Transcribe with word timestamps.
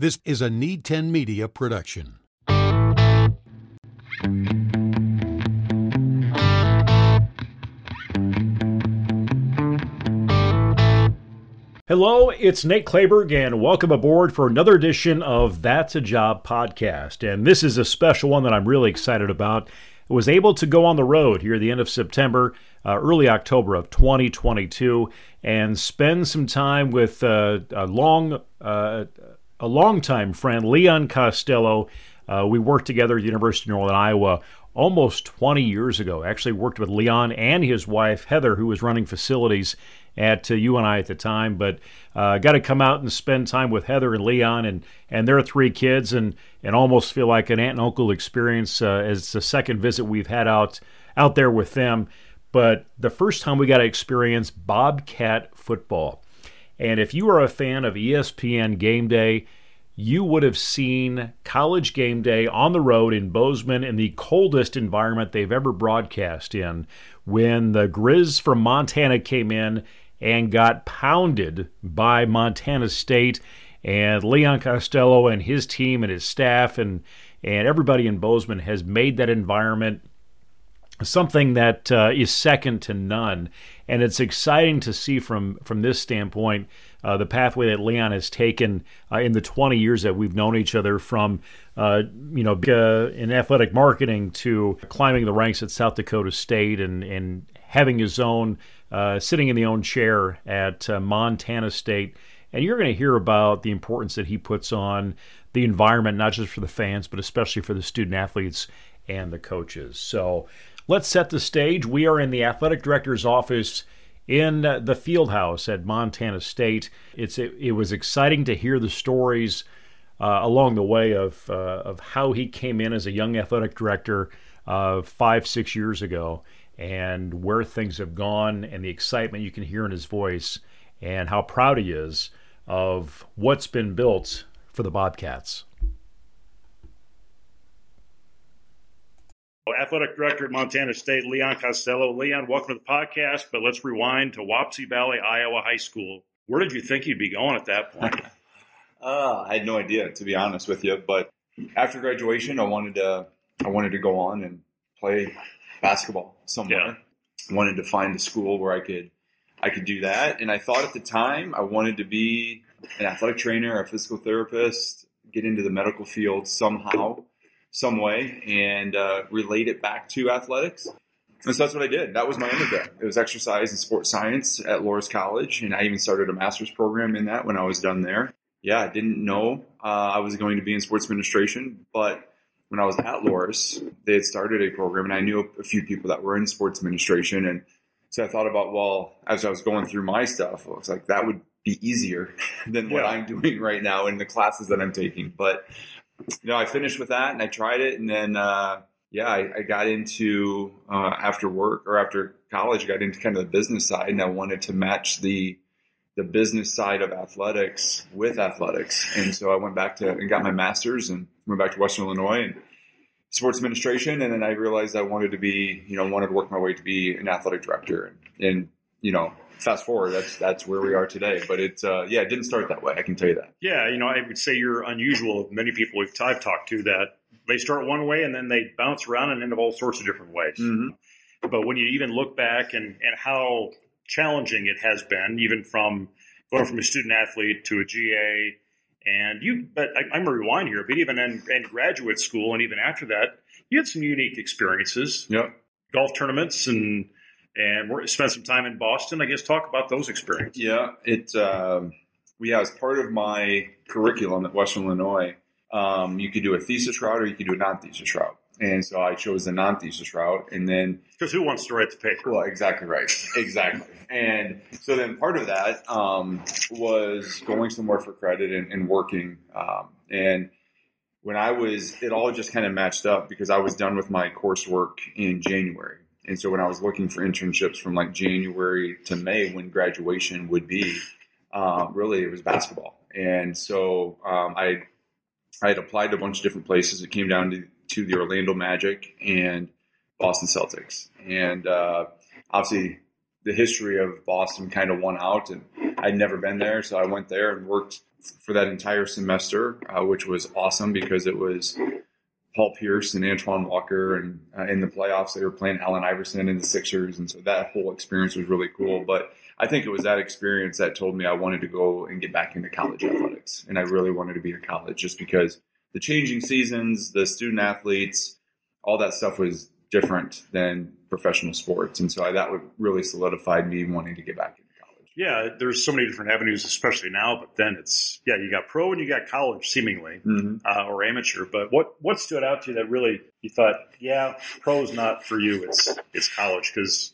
This 0.00 0.18
is 0.24 0.40
a 0.40 0.48
Need 0.48 0.82
10 0.86 1.12
Media 1.12 1.46
production. 1.46 2.20
Hello, 11.86 12.30
it's 12.30 12.64
Nate 12.64 12.86
Clayberg, 12.86 13.30
and 13.30 13.60
welcome 13.60 13.92
aboard 13.92 14.34
for 14.34 14.46
another 14.46 14.74
edition 14.74 15.22
of 15.22 15.60
That's 15.60 15.94
a 15.94 16.00
Job 16.00 16.46
podcast. 16.46 17.30
And 17.30 17.46
this 17.46 17.62
is 17.62 17.76
a 17.76 17.84
special 17.84 18.30
one 18.30 18.42
that 18.44 18.54
I'm 18.54 18.66
really 18.66 18.88
excited 18.88 19.28
about. 19.28 19.68
I 20.08 20.14
was 20.14 20.30
able 20.30 20.54
to 20.54 20.66
go 20.66 20.86
on 20.86 20.96
the 20.96 21.04
road 21.04 21.42
here 21.42 21.56
at 21.56 21.60
the 21.60 21.70
end 21.70 21.80
of 21.80 21.90
September, 21.90 22.54
uh, 22.86 22.98
early 22.98 23.28
October 23.28 23.74
of 23.74 23.90
2022, 23.90 25.10
and 25.42 25.78
spend 25.78 26.26
some 26.26 26.46
time 26.46 26.90
with 26.90 27.22
uh, 27.22 27.58
a 27.72 27.86
long, 27.86 28.40
uh, 28.62 29.04
a 29.60 29.66
longtime 29.66 30.32
friend, 30.32 30.64
Leon 30.64 31.08
Costello. 31.08 31.88
Uh, 32.26 32.46
we 32.46 32.58
worked 32.58 32.86
together 32.86 33.16
at 33.16 33.20
the 33.20 33.26
University 33.26 33.70
of 33.70 33.76
Northern 33.76 33.96
Iowa 33.96 34.40
almost 34.74 35.26
20 35.26 35.62
years 35.62 36.00
ago. 36.00 36.24
Actually, 36.24 36.52
worked 36.52 36.78
with 36.78 36.88
Leon 36.88 37.32
and 37.32 37.62
his 37.62 37.86
wife 37.86 38.24
Heather, 38.24 38.56
who 38.56 38.66
was 38.66 38.82
running 38.82 39.04
facilities 39.04 39.76
at 40.16 40.50
uh, 40.50 40.54
UNI 40.54 40.98
at 40.98 41.06
the 41.06 41.14
time. 41.14 41.56
But 41.56 41.78
uh, 42.14 42.38
got 42.38 42.52
to 42.52 42.60
come 42.60 42.80
out 42.80 43.00
and 43.00 43.12
spend 43.12 43.48
time 43.48 43.70
with 43.70 43.84
Heather 43.84 44.14
and 44.14 44.24
Leon 44.24 44.64
and 44.64 44.84
and 45.10 45.28
their 45.28 45.42
three 45.42 45.70
kids, 45.70 46.12
and 46.12 46.34
and 46.62 46.74
almost 46.74 47.12
feel 47.12 47.26
like 47.26 47.50
an 47.50 47.60
aunt 47.60 47.72
and 47.72 47.80
uncle 47.80 48.10
experience 48.10 48.80
uh, 48.80 49.02
as 49.04 49.32
the 49.32 49.42
second 49.42 49.80
visit 49.80 50.04
we've 50.04 50.28
had 50.28 50.48
out 50.48 50.80
out 51.16 51.34
there 51.34 51.50
with 51.50 51.74
them. 51.74 52.08
But 52.52 52.86
the 52.98 53.10
first 53.10 53.42
time 53.42 53.58
we 53.58 53.66
got 53.66 53.78
to 53.78 53.84
experience 53.84 54.50
Bobcat 54.50 55.56
football. 55.56 56.22
And 56.80 56.98
if 56.98 57.12
you 57.12 57.28
are 57.28 57.40
a 57.40 57.48
fan 57.48 57.84
of 57.84 57.92
ESPN 57.92 58.78
Game 58.78 59.06
Day, 59.06 59.44
you 59.96 60.24
would 60.24 60.42
have 60.42 60.56
seen 60.56 61.34
College 61.44 61.92
Game 61.92 62.22
Day 62.22 62.46
on 62.46 62.72
the 62.72 62.80
road 62.80 63.12
in 63.12 63.28
Bozeman 63.28 63.84
in 63.84 63.96
the 63.96 64.14
coldest 64.16 64.78
environment 64.78 65.32
they've 65.32 65.52
ever 65.52 65.72
broadcast 65.72 66.54
in 66.54 66.86
when 67.26 67.72
the 67.72 67.86
Grizz 67.86 68.40
from 68.40 68.62
Montana 68.62 69.18
came 69.18 69.52
in 69.52 69.84
and 70.22 70.50
got 70.50 70.86
pounded 70.86 71.68
by 71.82 72.24
Montana 72.24 72.88
State. 72.88 73.40
And 73.84 74.24
Leon 74.24 74.60
Costello 74.60 75.28
and 75.28 75.42
his 75.42 75.66
team 75.66 76.02
and 76.02 76.10
his 76.10 76.24
staff 76.24 76.78
and, 76.78 77.02
and 77.44 77.68
everybody 77.68 78.06
in 78.06 78.18
Bozeman 78.18 78.60
has 78.60 78.82
made 78.82 79.18
that 79.18 79.28
environment 79.28 80.00
something 81.02 81.54
that 81.54 81.90
uh, 81.92 82.10
is 82.14 82.30
second 82.30 82.82
to 82.82 82.94
none. 82.94 83.48
And 83.90 84.04
it's 84.04 84.20
exciting 84.20 84.78
to 84.80 84.92
see 84.92 85.18
from, 85.18 85.58
from 85.64 85.82
this 85.82 85.98
standpoint 85.98 86.68
uh, 87.02 87.16
the 87.16 87.26
pathway 87.26 87.70
that 87.70 87.80
Leon 87.80 88.12
has 88.12 88.30
taken 88.30 88.84
uh, 89.10 89.18
in 89.18 89.32
the 89.32 89.40
20 89.40 89.76
years 89.76 90.02
that 90.02 90.14
we've 90.14 90.32
known 90.32 90.56
each 90.56 90.76
other 90.76 91.00
from, 91.00 91.40
uh, 91.76 92.02
you 92.32 92.44
know, 92.44 92.52
uh, 92.68 93.10
in 93.10 93.32
athletic 93.32 93.74
marketing 93.74 94.30
to 94.30 94.78
climbing 94.90 95.24
the 95.24 95.32
ranks 95.32 95.60
at 95.64 95.72
South 95.72 95.96
Dakota 95.96 96.30
State 96.30 96.80
and, 96.80 97.02
and 97.02 97.44
having 97.62 97.98
his 97.98 98.20
own, 98.20 98.58
uh, 98.92 99.18
sitting 99.18 99.48
in 99.48 99.56
the 99.56 99.64
own 99.64 99.82
chair 99.82 100.38
at 100.46 100.88
uh, 100.88 101.00
Montana 101.00 101.72
State. 101.72 102.16
And 102.52 102.62
you're 102.62 102.78
going 102.78 102.92
to 102.92 102.96
hear 102.96 103.16
about 103.16 103.64
the 103.64 103.72
importance 103.72 104.14
that 104.14 104.28
he 104.28 104.38
puts 104.38 104.72
on 104.72 105.16
the 105.52 105.64
environment, 105.64 106.16
not 106.16 106.34
just 106.34 106.52
for 106.52 106.60
the 106.60 106.68
fans, 106.68 107.08
but 107.08 107.18
especially 107.18 107.62
for 107.62 107.74
the 107.74 107.82
student 107.82 108.14
athletes 108.14 108.68
and 109.08 109.32
the 109.32 109.38
coaches. 109.40 109.98
So 109.98 110.46
let's 110.88 111.08
set 111.08 111.30
the 111.30 111.40
stage. 111.40 111.86
We 111.86 112.06
are 112.06 112.20
in 112.20 112.30
the 112.30 112.44
athletic 112.44 112.82
director's 112.82 113.24
office 113.24 113.84
in 114.26 114.62
the 114.62 114.94
field 114.94 115.30
house 115.30 115.68
at 115.68 115.84
Montana 115.84 116.40
State. 116.40 116.88
It's 117.14 117.38
it, 117.38 117.54
it 117.58 117.72
was 117.72 117.90
exciting 117.90 118.44
to 118.44 118.54
hear 118.54 118.78
the 118.78 118.88
stories 118.88 119.64
uh, 120.20 120.40
along 120.42 120.74
the 120.74 120.82
way 120.82 121.12
of 121.12 121.48
uh, 121.50 121.82
of 121.84 122.00
how 122.00 122.32
he 122.32 122.46
came 122.46 122.80
in 122.80 122.92
as 122.92 123.06
a 123.06 123.10
young 123.10 123.36
athletic 123.36 123.74
director 123.74 124.30
uh, 124.66 125.02
five 125.02 125.46
six 125.46 125.74
years 125.74 126.02
ago, 126.02 126.42
and 126.78 127.42
where 127.42 127.64
things 127.64 127.98
have 127.98 128.14
gone, 128.14 128.64
and 128.64 128.84
the 128.84 128.88
excitement 128.88 129.42
you 129.42 129.50
can 129.50 129.64
hear 129.64 129.84
in 129.84 129.90
his 129.90 130.04
voice, 130.04 130.60
and 131.00 131.28
how 131.28 131.42
proud 131.42 131.78
he 131.78 131.90
is 131.90 132.30
of 132.66 133.26
what's 133.34 133.66
been 133.66 133.94
built 133.94 134.44
for 134.72 134.84
the 134.84 134.90
Bobcats. 134.90 135.64
Athletic 139.68 140.16
Director 140.16 140.46
at 140.46 140.50
Montana 140.50 140.94
State, 140.94 141.24
Leon 141.26 141.56
Costello. 141.60 142.16
Leon, 142.16 142.46
welcome 142.48 142.74
to 142.76 142.80
the 142.80 142.92
podcast, 142.92 143.46
but 143.52 143.62
let's 143.62 143.84
rewind 143.84 144.32
to 144.34 144.40
Wapsie 144.40 144.88
Valley, 144.88 145.18
Iowa 145.18 145.62
High 145.64 145.76
School. 145.76 146.24
Where 146.46 146.60
did 146.60 146.72
you 146.72 146.80
think 146.80 147.06
you'd 147.06 147.18
be 147.18 147.30
going 147.30 147.56
at 147.56 147.66
that 147.66 147.92
point? 147.92 148.20
uh, 149.02 149.44
I 149.46 149.54
had 149.54 149.66
no 149.66 149.78
idea, 149.78 150.10
to 150.12 150.24
be 150.24 150.34
honest 150.34 150.66
with 150.66 150.82
you. 150.82 150.96
But 150.96 151.30
after 151.76 152.00
graduation, 152.00 152.58
I 152.58 152.64
wanted 152.64 152.94
to 152.96 153.26
I 153.64 153.68
wanted 153.68 153.92
to 153.92 153.98
go 153.98 154.18
on 154.18 154.42
and 154.42 154.62
play 154.98 155.36
basketball 155.82 156.36
somewhere. 156.46 156.86
Yeah. 156.86 156.94
I 157.50 157.54
wanted 157.54 157.76
to 157.76 157.84
find 157.84 158.14
a 158.16 158.18
school 158.18 158.58
where 158.58 158.72
I 158.72 158.80
could 158.80 159.10
I 159.62 159.70
could 159.70 159.84
do 159.84 160.00
that. 160.00 160.40
And 160.40 160.50
I 160.50 160.58
thought 160.58 160.84
at 160.84 160.94
the 160.94 161.00
time 161.00 161.54
I 161.54 161.60
wanted 161.60 161.98
to 161.98 162.04
be 162.04 162.62
an 162.98 163.06
athletic 163.06 163.36
trainer, 163.36 163.80
a 163.80 163.86
physical 163.86 164.16
therapist, 164.16 165.06
get 165.32 165.44
into 165.44 165.62
the 165.62 165.70
medical 165.70 166.04
field 166.04 166.48
somehow 166.48 167.24
some 167.70 168.00
way 168.00 168.42
and 168.46 168.96
uh, 168.96 169.22
relate 169.30 169.68
it 169.68 169.80
back 169.80 170.08
to 170.10 170.30
athletics. 170.30 170.88
And 171.44 171.54
so 171.54 171.62
that's 171.62 171.74
what 171.74 171.82
I 171.82 171.86
did. 171.86 172.14
That 172.14 172.28
was 172.28 172.38
my 172.38 172.50
undergrad. 172.50 172.90
It 173.00 173.04
was 173.04 173.16
exercise 173.16 173.70
and 173.70 173.78
sports 173.78 174.10
science 174.10 174.60
at 174.60 174.80
Loras 174.80 175.08
College, 175.08 175.62
and 175.62 175.74
I 175.74 175.82
even 175.82 175.98
started 175.98 176.28
a 176.28 176.32
master's 176.32 176.70
program 176.70 177.16
in 177.16 177.26
that 177.26 177.46
when 177.46 177.56
I 177.56 177.64
was 177.64 177.80
done 177.80 178.02
there. 178.02 178.34
Yeah, 178.62 178.80
I 178.80 178.88
didn't 178.88 179.24
know 179.24 179.64
uh, 179.82 179.86
I 179.86 180.18
was 180.18 180.36
going 180.36 180.58
to 180.58 180.62
be 180.62 180.74
in 180.74 180.82
sports 180.82 181.06
administration, 181.06 181.86
but 181.94 182.22
when 182.68 182.78
I 182.78 182.84
was 182.84 182.98
at 182.98 183.22
Loras, 183.24 183.82
they 184.04 184.14
had 184.14 184.24
started 184.24 184.60
a 184.60 184.74
program, 184.74 185.06
and 185.06 185.14
I 185.14 185.20
knew 185.20 185.50
a 185.58 185.62
few 185.62 185.82
people 185.82 186.08
that 186.08 186.22
were 186.22 186.36
in 186.36 186.46
sports 186.46 186.80
administration, 186.80 187.46
and 187.46 187.62
so 188.10 188.24
I 188.24 188.28
thought 188.28 188.46
about, 188.46 188.72
well, 188.72 189.14
as 189.26 189.44
I 189.44 189.50
was 189.50 189.62
going 189.62 189.86
through 189.86 190.02
my 190.02 190.24
stuff, 190.24 190.66
I 190.66 190.72
was 190.72 190.88
like, 190.88 191.06
that 191.06 191.26
would 191.26 191.40
be 191.64 191.78
easier 191.80 192.34
than 192.66 192.90
what 192.90 193.04
yeah. 193.04 193.10
I'm 193.10 193.24
doing 193.24 193.60
right 193.60 193.82
now 193.82 194.08
in 194.08 194.18
the 194.18 194.26
classes 194.26 194.68
that 194.68 194.80
I'm 194.80 194.92
taking. 194.92 195.32
But 195.36 195.64
you 196.42 196.50
know, 196.50 196.56
I 196.56 196.66
finished 196.66 196.98
with 196.98 197.08
that 197.08 197.32
and 197.32 197.42
I 197.42 197.46
tried 197.46 197.80
it, 197.80 197.98
and 197.98 198.08
then 198.08 198.36
uh, 198.36 198.82
yeah, 199.10 199.26
I, 199.26 199.58
I, 199.58 199.62
got 199.62 199.88
into 199.88 200.72
uh, 200.88 201.12
after 201.18 201.48
work 201.48 201.82
or 201.86 201.98
after 201.98 202.36
college, 202.50 202.84
I 202.84 202.86
got 202.86 203.02
into 203.02 203.18
kind 203.18 203.36
of 203.36 203.44
the 203.44 203.50
business 203.50 203.86
side, 203.88 204.10
and 204.10 204.22
I 204.22 204.26
wanted 204.26 204.62
to 204.62 204.72
match 204.72 205.20
the 205.20 205.58
the 206.16 206.24
business 206.24 206.74
side 206.74 207.02
of 207.02 207.12
athletics 207.12 208.06
with 208.12 208.38
athletics, 208.38 209.16
and 209.16 209.34
so 209.34 209.50
I 209.50 209.56
went 209.56 209.74
back 209.74 209.96
to 209.96 210.10
and 210.10 210.28
got 210.28 210.42
my 210.42 210.50
master's 210.50 211.10
and 211.10 211.26
went 211.46 211.60
back 211.60 211.72
to 211.72 211.80
Western 211.80 212.06
Illinois 212.06 212.44
and 212.44 212.62
sports 213.30 213.58
administration, 213.58 214.22
and 214.22 214.32
then 214.32 214.42
I 214.42 214.50
realized 214.50 214.96
I 214.96 215.02
wanted 215.02 215.32
to 215.32 215.38
be, 215.38 215.82
you 215.86 215.96
know, 215.96 216.06
wanted 216.08 216.28
to 216.28 216.32
work 216.32 216.50
my 216.50 216.58
way 216.58 216.74
to 216.74 216.82
be 216.82 217.14
an 217.16 217.28
athletic 217.28 217.62
director, 217.62 218.12
and, 218.38 218.48
and 218.48 218.68
you 219.00 219.12
know, 219.12 219.32
fast 219.60 219.84
forward, 219.84 220.10
that's 220.10 220.36
that's 220.36 220.66
where 220.66 220.80
we 220.80 220.94
are 220.94 221.06
today. 221.06 221.42
But 221.46 221.60
it, 221.60 221.80
uh, 221.84 222.02
yeah, 222.02 222.20
it 222.20 222.28
didn't 222.28 222.44
start 222.44 222.68
that 222.68 222.82
way. 222.82 222.94
I 222.96 223.02
can 223.02 223.16
tell 223.16 223.28
you 223.28 223.36
that. 223.36 223.54
Yeah, 223.60 223.88
you 223.88 223.98
know, 223.98 224.06
I 224.06 224.26
would 224.26 224.38
say 224.38 224.54
you're 224.54 224.82
unusual. 224.82 225.46
Of 225.46 225.52
many 225.52 225.72
people 225.72 226.00
we've 226.00 226.12
I've 226.20 226.40
talked 226.40 226.68
to 226.70 226.82
that 226.84 227.16
they 227.48 227.58
start 227.58 227.86
one 227.86 228.06
way 228.06 228.22
and 228.22 228.34
then 228.34 228.48
they 228.48 228.72
bounce 228.76 229.08
around 229.08 229.30
and 229.32 229.42
end 229.42 229.52
up 229.52 229.58
all 229.58 229.72
sorts 229.72 230.00
of 230.00 230.06
different 230.06 230.32
ways. 230.32 230.58
Mm-hmm. 230.58 231.48
But 231.48 231.66
when 231.66 231.76
you 231.76 231.86
even 231.88 232.10
look 232.10 232.36
back 232.36 232.74
and 232.74 232.86
and 232.86 233.16
how 233.16 233.70
challenging 234.06 234.66
it 234.66 234.78
has 234.82 235.02
been, 235.02 235.38
even 235.40 235.64
from 235.64 236.08
going 236.50 236.66
from 236.66 236.78
a 236.78 236.82
student 236.82 237.12
athlete 237.12 237.64
to 237.66 237.80
a 237.80 237.84
GA, 237.84 238.56
and 239.06 239.42
you, 239.42 239.66
but 239.74 239.88
I, 239.96 240.16
am 240.16 240.28
rewind 240.28 240.68
here, 240.68 240.84
but 240.86 240.98
even 240.98 241.18
in, 241.18 241.42
in 241.48 241.62
graduate 241.62 242.18
school 242.18 242.52
and 242.52 242.62
even 242.62 242.78
after 242.78 243.06
that, 243.06 243.38
you 243.70 243.78
had 243.78 243.86
some 243.86 244.02
unique 244.02 244.36
experiences. 244.36 245.26
Yep. 245.30 245.56
Golf 245.92 246.10
tournaments 246.16 246.66
and 246.66 247.08
and 247.60 247.90
we 247.90 248.06
spent 248.06 248.32
some 248.32 248.42
time 248.42 248.66
in 248.66 248.78
Boston. 248.78 249.20
I 249.20 249.26
guess 249.26 249.42
talk 249.42 249.68
about 249.68 249.88
those 249.88 250.08
experiences. 250.08 250.62
Yeah, 250.62 250.92
it. 251.04 251.34
Um, 251.34 251.92
yeah, 252.40 252.60
as 252.60 252.70
part 252.70 252.98
of 252.98 253.10
my 253.10 253.68
curriculum 253.88 254.46
at 254.46 254.54
Western 254.54 254.84
Illinois, 254.84 255.36
um, 255.72 256.18
you 256.18 256.30
could 256.30 256.42
do 256.42 256.54
a 256.54 256.60
thesis 256.60 257.02
route 257.02 257.20
or 257.20 257.26
you 257.26 257.34
could 257.34 257.46
do 257.46 257.52
a 257.52 257.56
non-thesis 257.56 258.14
route. 258.14 258.36
And 258.60 258.84
so 258.84 259.00
I 259.00 259.14
chose 259.14 259.44
the 259.44 259.52
non-thesis 259.52 260.12
route, 260.12 260.50
and 260.52 260.68
then 260.68 261.00
because 261.12 261.32
who 261.32 261.42
wants 261.42 261.66
to 261.66 261.74
write 261.74 261.90
the 261.90 261.96
paper? 261.96 262.32
Well, 262.32 262.42
exactly 262.42 262.86
right, 262.86 263.10
exactly. 263.36 263.86
and 264.10 264.60
so 264.82 264.96
then 264.96 265.16
part 265.16 265.38
of 265.38 265.46
that 265.46 265.88
um, 265.88 266.44
was 266.70 267.40
going 267.46 267.70
somewhere 267.70 268.00
for 268.00 268.12
credit 268.12 268.52
and, 268.52 268.70
and 268.70 268.86
working. 268.86 269.38
Um, 269.54 269.88
and 270.10 270.50
when 271.22 271.36
I 271.36 271.52
was, 271.52 272.02
it 272.02 272.12
all 272.12 272.32
just 272.32 272.52
kind 272.52 272.66
of 272.66 272.72
matched 272.72 273.06
up 273.06 273.30
because 273.30 273.48
I 273.48 273.58
was 273.58 273.74
done 273.74 273.96
with 273.96 274.10
my 274.10 274.28
coursework 274.28 274.98
in 275.16 275.40
January. 275.40 275.96
And 276.30 276.40
so 276.40 276.48
when 276.48 276.60
I 276.60 276.68
was 276.68 276.80
looking 276.80 277.08
for 277.08 277.26
internships 277.26 277.78
from 277.78 277.94
like 277.94 278.12
January 278.12 278.98
to 279.06 279.16
May 279.16 279.52
when 279.52 279.68
graduation 279.68 280.46
would 280.50 280.68
be, 280.68 280.96
um, 281.52 281.90
really 281.92 282.22
it 282.22 282.30
was 282.30 282.40
basketball. 282.40 283.00
And 283.12 283.58
so 283.58 284.16
um, 284.24 284.54
I 284.56 284.84
I 285.60 285.70
had 285.70 285.78
applied 285.78 286.12
to 286.12 286.18
a 286.18 286.20
bunch 286.20 286.38
of 286.38 286.44
different 286.44 286.68
places. 286.68 287.02
It 287.02 287.10
came 287.10 287.26
down 287.26 287.50
to, 287.50 287.64
to 287.94 288.06
the 288.06 288.14
Orlando 288.14 288.54
Magic 288.54 289.16
and 289.20 289.70
Boston 290.20 290.46
Celtics. 290.46 291.08
And 291.26 291.66
uh, 291.66 292.04
obviously 292.48 293.00
the 293.42 293.52
history 293.52 293.98
of 293.98 294.24
Boston 294.24 294.70
kind 294.70 294.92
of 294.92 295.00
won 295.00 295.18
out 295.18 295.50
and 295.50 295.64
I'd 295.98 296.16
never 296.16 296.36
been 296.36 296.58
there. 296.60 296.84
So 296.84 296.96
I 296.96 297.06
went 297.06 297.28
there 297.28 297.56
and 297.56 297.66
worked 297.66 298.02
for 298.44 298.52
that 298.52 298.68
entire 298.68 299.06
semester, 299.06 299.80
uh, 299.88 300.04
which 300.04 300.28
was 300.28 300.48
awesome 300.54 300.92
because 300.92 301.26
it 301.26 301.36
was 301.36 301.76
Paul 302.54 302.74
Pierce 302.74 303.14
and 303.14 303.24
Antoine 303.24 303.64
Walker, 303.64 304.16
and 304.16 304.40
uh, 304.58 304.64
in 304.64 304.80
the 304.80 304.86
playoffs 304.86 305.34
they 305.34 305.44
were 305.44 305.50
playing 305.50 305.78
Allen 305.80 306.04
Iverson 306.04 306.48
and 306.48 306.60
the 306.60 306.66
Sixers, 306.66 307.18
and 307.18 307.30
so 307.30 307.38
that 307.40 307.70
whole 307.72 307.92
experience 307.92 308.34
was 308.36 308.48
really 308.48 308.68
cool. 308.76 309.04
But 309.04 309.32
I 309.58 309.66
think 309.66 309.86
it 309.86 309.90
was 309.90 310.02
that 310.02 310.18
experience 310.18 310.78
that 310.78 310.96
told 310.96 311.14
me 311.14 311.26
I 311.26 311.32
wanted 311.32 311.60
to 311.60 311.68
go 311.68 312.06
and 312.06 312.20
get 312.20 312.32
back 312.32 312.56
into 312.56 312.68
college 312.68 313.04
athletics, 313.04 313.64
and 313.68 313.78
I 313.78 313.82
really 313.82 314.10
wanted 314.10 314.34
to 314.34 314.40
be 314.40 314.50
in 314.50 314.62
college 314.62 314.98
just 314.98 315.18
because 315.18 315.60
the 315.92 316.00
changing 316.00 316.40
seasons, 316.40 317.12
the 317.12 317.26
student 317.26 317.60
athletes, 317.60 318.36
all 318.82 318.98
that 318.98 319.14
stuff 319.14 319.38
was 319.38 319.70
different 319.90 320.42
than 320.52 320.92
professional 321.08 321.54
sports, 321.54 322.00
and 322.00 322.10
so 322.10 322.24
I, 322.24 322.32
that 322.32 322.50
would 322.50 322.62
really 322.78 323.02
solidified 323.02 323.68
me 323.68 323.84
wanting 323.84 324.16
to 324.16 324.22
get 324.22 324.36
back 324.36 324.56
into. 324.58 324.69
Yeah, 325.16 325.48
there's 325.58 325.84
so 325.84 325.92
many 325.92 326.06
different 326.06 326.30
avenues, 326.30 326.64
especially 326.64 327.10
now. 327.10 327.38
But 327.40 327.56
then 327.56 327.76
it's 327.78 328.20
yeah, 328.26 328.36
you 328.36 328.50
got 328.50 328.68
pro 328.68 328.92
and 328.92 329.00
you 329.00 329.08
got 329.08 329.28
college, 329.28 329.68
seemingly 329.68 330.20
Mm-hmm. 330.24 330.56
uh, 330.64 330.84
or 330.86 331.02
amateur. 331.04 331.44
But 331.44 331.72
what 331.72 331.94
what 332.00 332.20
stood 332.20 332.44
out 332.44 332.62
to 332.62 332.70
you 332.70 332.76
that 332.76 332.88
really 332.90 333.20
you 333.42 333.50
thought, 333.50 333.74
yeah, 333.98 334.34
pro's 334.60 334.92
not 334.92 335.24
for 335.24 335.38
you. 335.38 335.64
It's 335.64 335.88
it's 336.14 336.34
college 336.34 336.72
because 336.74 337.12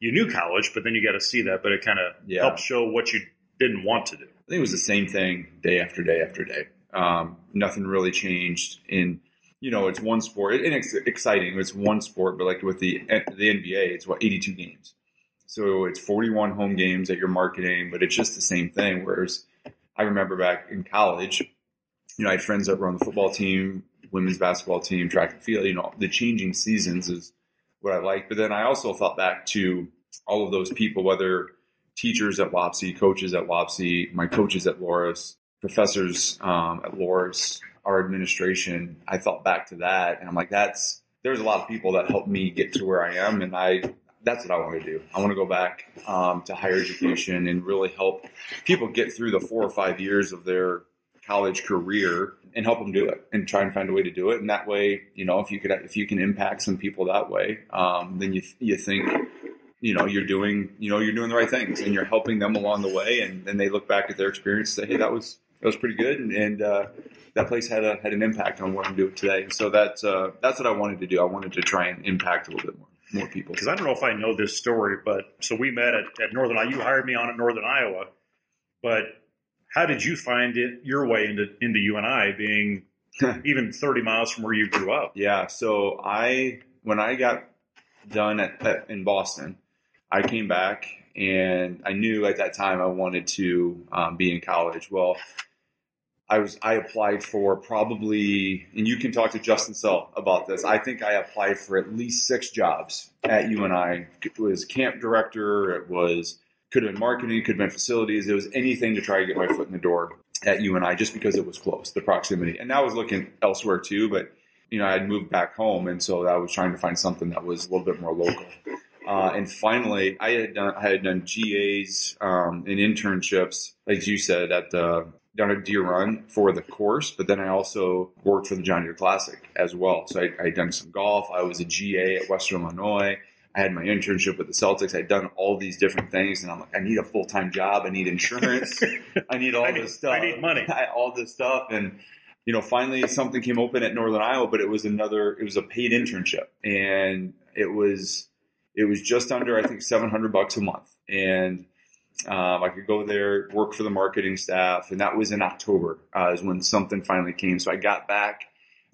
you 0.00 0.12
knew 0.12 0.30
college, 0.30 0.72
but 0.74 0.84
then 0.84 0.94
you 0.94 1.02
got 1.02 1.12
to 1.12 1.20
see 1.20 1.42
that. 1.42 1.62
But 1.62 1.72
it 1.72 1.84
kind 1.84 1.98
of 1.98 2.14
Yeah. 2.26 2.42
helped 2.42 2.60
show 2.60 2.88
what 2.88 3.12
you 3.12 3.20
didn't 3.58 3.82
want 3.84 4.06
to 4.06 4.16
do. 4.16 4.24
I 4.24 4.48
think 4.48 4.58
it 4.58 4.60
was 4.60 4.70
the 4.72 4.78
same 4.78 5.06
thing 5.08 5.48
day 5.62 5.80
after 5.80 6.02
day 6.02 6.20
after 6.20 6.44
day. 6.44 6.68
Um, 6.92 7.36
nothing 7.52 7.86
really 7.86 8.10
changed 8.12 8.78
in, 8.88 9.20
you 9.60 9.70
know, 9.70 9.88
it's 9.88 10.00
one 10.00 10.20
sport 10.22 10.54
and 10.54 10.72
it's 10.72 10.94
exciting. 10.94 11.58
It's 11.58 11.74
one 11.74 12.00
sport, 12.00 12.38
but 12.38 12.44
like 12.44 12.62
with 12.62 12.78
the 12.78 13.02
the 13.08 13.48
NBA, 13.50 13.90
it's 13.94 14.06
what 14.06 14.22
82 14.22 14.52
games. 14.52 14.94
So 15.48 15.86
it's 15.86 15.98
41 15.98 16.52
home 16.52 16.76
games 16.76 17.08
that 17.08 17.16
you're 17.16 17.26
marketing, 17.26 17.88
but 17.90 18.02
it's 18.02 18.14
just 18.14 18.34
the 18.34 18.42
same 18.42 18.68
thing. 18.68 19.02
Whereas 19.02 19.46
I 19.96 20.02
remember 20.02 20.36
back 20.36 20.66
in 20.70 20.84
college, 20.84 21.40
you 21.40 22.24
know, 22.24 22.28
I 22.28 22.32
had 22.32 22.42
friends 22.42 22.66
that 22.66 22.78
were 22.78 22.86
on 22.86 22.98
the 22.98 23.04
football 23.04 23.30
team, 23.30 23.84
women's 24.12 24.36
basketball 24.36 24.80
team, 24.80 25.08
track 25.08 25.32
and 25.32 25.42
field. 25.42 25.64
You 25.64 25.72
know, 25.72 25.94
the 25.96 26.06
changing 26.06 26.52
seasons 26.52 27.08
is 27.08 27.32
what 27.80 27.94
I 27.94 27.98
like. 27.98 28.28
But 28.28 28.36
then 28.36 28.52
I 28.52 28.64
also 28.64 28.92
thought 28.92 29.16
back 29.16 29.46
to 29.46 29.88
all 30.26 30.44
of 30.44 30.52
those 30.52 30.70
people, 30.70 31.02
whether 31.02 31.48
teachers 31.96 32.38
at 32.40 32.52
Wapsie, 32.52 32.98
coaches 32.98 33.32
at 33.32 33.46
Wapsie, 33.46 34.12
my 34.12 34.26
coaches 34.26 34.66
at 34.66 34.80
Loras, 34.80 35.36
professors 35.62 36.38
um, 36.42 36.82
at 36.84 36.92
Loras, 36.92 37.58
our 37.86 38.04
administration. 38.04 38.96
I 39.08 39.16
thought 39.16 39.44
back 39.44 39.68
to 39.68 39.76
that, 39.76 40.20
and 40.20 40.28
I'm 40.28 40.34
like, 40.34 40.50
that's 40.50 41.00
there's 41.22 41.40
a 41.40 41.44
lot 41.44 41.62
of 41.62 41.68
people 41.68 41.92
that 41.92 42.10
helped 42.10 42.28
me 42.28 42.50
get 42.50 42.74
to 42.74 42.84
where 42.84 43.02
I 43.02 43.14
am, 43.14 43.40
and 43.40 43.56
I 43.56 43.94
that's 44.28 44.46
what 44.46 44.54
I 44.54 44.60
want 44.60 44.80
to 44.80 44.84
do. 44.84 45.02
I 45.14 45.20
want 45.20 45.30
to 45.30 45.34
go 45.34 45.46
back 45.46 45.86
um, 46.06 46.42
to 46.42 46.54
higher 46.54 46.76
education 46.76 47.48
and 47.48 47.64
really 47.64 47.88
help 47.88 48.26
people 48.64 48.88
get 48.88 49.12
through 49.12 49.30
the 49.30 49.40
four 49.40 49.62
or 49.62 49.70
five 49.70 50.00
years 50.00 50.32
of 50.32 50.44
their 50.44 50.82
college 51.26 51.64
career 51.64 52.34
and 52.54 52.64
help 52.64 52.78
them 52.78 52.92
do 52.92 53.06
it 53.08 53.26
and 53.32 53.46
try 53.46 53.62
and 53.62 53.72
find 53.72 53.88
a 53.88 53.92
way 53.92 54.02
to 54.02 54.10
do 54.10 54.30
it. 54.30 54.40
And 54.40 54.50
that 54.50 54.66
way, 54.66 55.02
you 55.14 55.24
know, 55.24 55.40
if 55.40 55.50
you 55.50 55.60
could, 55.60 55.70
if 55.70 55.96
you 55.96 56.06
can 56.06 56.18
impact 56.18 56.62
some 56.62 56.76
people 56.76 57.06
that 57.06 57.30
way, 57.30 57.60
um, 57.70 58.18
then 58.18 58.32
you, 58.32 58.42
you 58.58 58.76
think, 58.76 59.08
you 59.80 59.94
know, 59.94 60.06
you're 60.06 60.26
doing, 60.26 60.70
you 60.78 60.90
know, 60.90 60.98
you're 60.98 61.14
doing 61.14 61.30
the 61.30 61.36
right 61.36 61.48
things 61.48 61.80
and 61.80 61.94
you're 61.94 62.04
helping 62.04 62.38
them 62.38 62.56
along 62.56 62.82
the 62.82 62.92
way. 62.92 63.20
And 63.20 63.44
then 63.44 63.56
they 63.56 63.68
look 63.68 63.88
back 63.88 64.10
at 64.10 64.16
their 64.16 64.28
experience 64.28 64.76
and 64.76 64.86
say, 64.86 64.92
Hey, 64.92 64.98
that 64.98 65.12
was, 65.12 65.38
that 65.60 65.66
was 65.66 65.76
pretty 65.76 65.96
good. 65.96 66.18
And, 66.18 66.32
and, 66.32 66.62
uh, 66.62 66.86
that 67.34 67.46
place 67.46 67.68
had 67.68 67.84
a, 67.84 67.96
had 68.02 68.12
an 68.12 68.22
impact 68.22 68.60
on 68.60 68.74
what 68.74 68.86
I'm 68.86 68.96
doing 68.96 69.14
today. 69.14 69.44
And 69.44 69.52
so 69.52 69.70
that's, 69.70 70.02
uh, 70.02 70.32
that's 70.42 70.58
what 70.58 70.66
I 70.66 70.72
wanted 70.72 71.00
to 71.00 71.06
do. 71.06 71.20
I 71.20 71.24
wanted 71.24 71.52
to 71.52 71.60
try 71.60 71.88
and 71.88 72.04
impact 72.04 72.48
a 72.48 72.50
little 72.50 72.72
bit 72.72 72.78
more, 72.78 72.88
more 73.12 73.28
people. 73.28 73.52
Because 73.52 73.68
I 73.68 73.74
don't 73.74 73.86
know 73.86 73.92
if 73.92 74.02
I 74.02 74.12
know 74.12 74.34
this 74.34 74.56
story, 74.56 74.96
but 75.04 75.24
so 75.40 75.56
we 75.56 75.70
met 75.70 75.94
at, 75.94 76.04
at 76.22 76.32
Northern 76.32 76.58
Iowa. 76.58 76.70
You 76.70 76.80
hired 76.80 77.06
me 77.06 77.14
on 77.14 77.28
at 77.28 77.36
Northern 77.36 77.64
Iowa, 77.64 78.06
but 78.82 79.04
how 79.74 79.86
did 79.86 80.04
you 80.04 80.16
find 80.16 80.56
it 80.56 80.80
your 80.82 81.06
way 81.06 81.26
into 81.26 81.46
into 81.60 81.78
UNI 81.78 82.32
being 82.36 82.84
even 83.44 83.72
30 83.72 84.02
miles 84.02 84.30
from 84.30 84.44
where 84.44 84.54
you 84.54 84.68
grew 84.68 84.92
up? 84.92 85.12
Yeah. 85.14 85.46
So 85.46 86.00
I, 86.02 86.60
when 86.82 86.98
I 86.98 87.14
got 87.14 87.44
done 88.08 88.40
at, 88.40 88.64
at 88.64 88.90
in 88.90 89.04
Boston, 89.04 89.58
I 90.10 90.22
came 90.22 90.48
back 90.48 90.86
and 91.16 91.82
I 91.84 91.92
knew 91.92 92.26
at 92.26 92.36
that 92.36 92.54
time 92.54 92.80
I 92.80 92.86
wanted 92.86 93.26
to 93.28 93.86
um, 93.92 94.16
be 94.16 94.32
in 94.32 94.40
college. 94.40 94.90
Well, 94.90 95.16
I 96.30 96.38
was 96.40 96.58
I 96.62 96.74
applied 96.74 97.24
for 97.24 97.56
probably, 97.56 98.66
and 98.76 98.86
you 98.86 98.96
can 98.98 99.12
talk 99.12 99.30
to 99.32 99.38
Justin 99.38 99.74
Sell 99.74 100.10
about 100.16 100.46
this. 100.46 100.64
I 100.64 100.78
think 100.78 101.02
I 101.02 101.12
applied 101.12 101.58
for 101.58 101.78
at 101.78 101.96
least 101.96 102.26
six 102.26 102.50
jobs 102.50 103.10
at 103.24 103.48
UNI. 103.48 104.06
It 104.22 104.38
was 104.38 104.64
camp 104.64 105.00
director. 105.00 105.74
It 105.74 105.88
was 105.88 106.38
could 106.70 106.82
have 106.82 106.92
been 106.92 107.00
marketing. 107.00 107.42
Could 107.44 107.54
have 107.54 107.58
been 107.58 107.70
facilities. 107.70 108.28
It 108.28 108.34
was 108.34 108.48
anything 108.52 108.94
to 108.96 109.00
try 109.00 109.20
to 109.20 109.26
get 109.26 109.36
my 109.36 109.46
foot 109.46 109.68
in 109.68 109.72
the 109.72 109.78
door 109.78 110.18
at 110.44 110.60
UNI 110.60 110.96
just 110.96 111.14
because 111.14 111.34
it 111.34 111.46
was 111.46 111.58
close, 111.58 111.92
the 111.92 112.02
proximity. 112.02 112.58
And 112.58 112.72
I 112.72 112.80
was 112.80 112.94
looking 112.94 113.32
elsewhere 113.40 113.78
too, 113.78 114.10
but 114.10 114.30
you 114.70 114.78
know, 114.78 114.86
I 114.86 114.92
had 114.92 115.08
moved 115.08 115.30
back 115.30 115.56
home, 115.56 115.88
and 115.88 116.02
so 116.02 116.26
I 116.26 116.36
was 116.36 116.52
trying 116.52 116.72
to 116.72 116.78
find 116.78 116.98
something 116.98 117.30
that 117.30 117.42
was 117.42 117.66
a 117.66 117.70
little 117.70 117.86
bit 117.86 118.02
more 118.02 118.12
local. 118.12 118.44
Uh, 119.06 119.32
and 119.34 119.50
finally, 119.50 120.18
I 120.20 120.32
had 120.32 120.54
done 120.54 120.74
I 120.76 120.88
had 120.90 121.02
done 121.02 121.20
GAs 121.20 122.18
um, 122.20 122.64
and 122.66 122.78
internships, 122.78 123.72
like 123.86 124.06
you 124.06 124.18
said, 124.18 124.52
at 124.52 124.70
the 124.70 125.06
down 125.36 125.50
at 125.50 125.64
Deer 125.64 125.82
Run 125.82 126.24
for 126.28 126.52
the 126.52 126.62
course, 126.62 127.10
but 127.10 127.26
then 127.26 127.38
I 127.40 127.48
also 127.48 128.10
worked 128.24 128.48
for 128.48 128.54
the 128.56 128.62
John 128.62 128.82
Deere 128.82 128.94
Classic 128.94 129.38
as 129.56 129.74
well. 129.74 130.04
So 130.08 130.20
I, 130.20 130.30
I 130.40 130.44
had 130.46 130.54
done 130.54 130.72
some 130.72 130.90
golf. 130.90 131.28
I 131.32 131.42
was 131.42 131.60
a 131.60 131.64
GA 131.64 132.16
at 132.16 132.28
Western 132.28 132.62
Illinois. 132.62 133.18
I 133.54 133.60
had 133.60 133.72
my 133.72 133.82
internship 133.82 134.36
with 134.38 134.46
the 134.46 134.52
Celtics. 134.52 134.94
I'd 134.96 135.08
done 135.08 135.30
all 135.36 135.56
these 135.58 135.78
different 135.78 136.10
things, 136.10 136.42
and 136.42 136.52
I'm 136.52 136.60
like, 136.60 136.74
I 136.76 136.80
need 136.80 136.98
a 136.98 137.02
full 137.04 137.24
time 137.24 137.50
job. 137.50 137.84
I 137.86 137.90
need 137.90 138.06
insurance. 138.06 138.80
I 139.30 139.38
need 139.38 139.54
all 139.54 139.64
I 139.64 139.70
need- 139.72 139.84
this 139.84 139.96
stuff. 139.96 140.12
I 140.12 140.20
need 140.20 140.40
money. 140.40 140.64
I, 140.68 140.86
all 140.94 141.12
this 141.14 141.32
stuff, 141.32 141.68
and 141.70 141.98
you 142.44 142.52
know, 142.52 142.62
finally 142.62 143.06
something 143.08 143.42
came 143.42 143.58
open 143.58 143.82
at 143.82 143.94
Northern 143.94 144.22
Iowa, 144.22 144.46
but 144.46 144.60
it 144.60 144.68
was 144.68 144.84
another. 144.84 145.32
It 145.32 145.44
was 145.44 145.56
a 145.56 145.62
paid 145.62 145.92
internship, 145.92 146.46
and 146.64 147.34
it 147.54 147.66
was 147.72 148.28
it 148.74 148.84
was 148.84 149.02
just 149.02 149.32
under 149.32 149.58
I 149.58 149.66
think 149.66 149.82
700 149.82 150.32
bucks 150.32 150.56
a 150.56 150.60
month, 150.60 150.94
and 151.08 151.66
um, 152.26 152.62
I 152.64 152.68
could 152.70 152.86
go 152.86 153.06
there, 153.06 153.48
work 153.52 153.74
for 153.74 153.84
the 153.84 153.90
marketing 153.90 154.36
staff, 154.36 154.90
and 154.90 155.00
that 155.00 155.16
was 155.16 155.30
in 155.32 155.40
October 155.42 155.98
uh, 156.14 156.32
is 156.32 156.42
when 156.42 156.60
something 156.62 157.02
finally 157.02 157.32
came. 157.32 157.58
So 157.58 157.70
I 157.70 157.76
got 157.76 158.08
back 158.08 158.42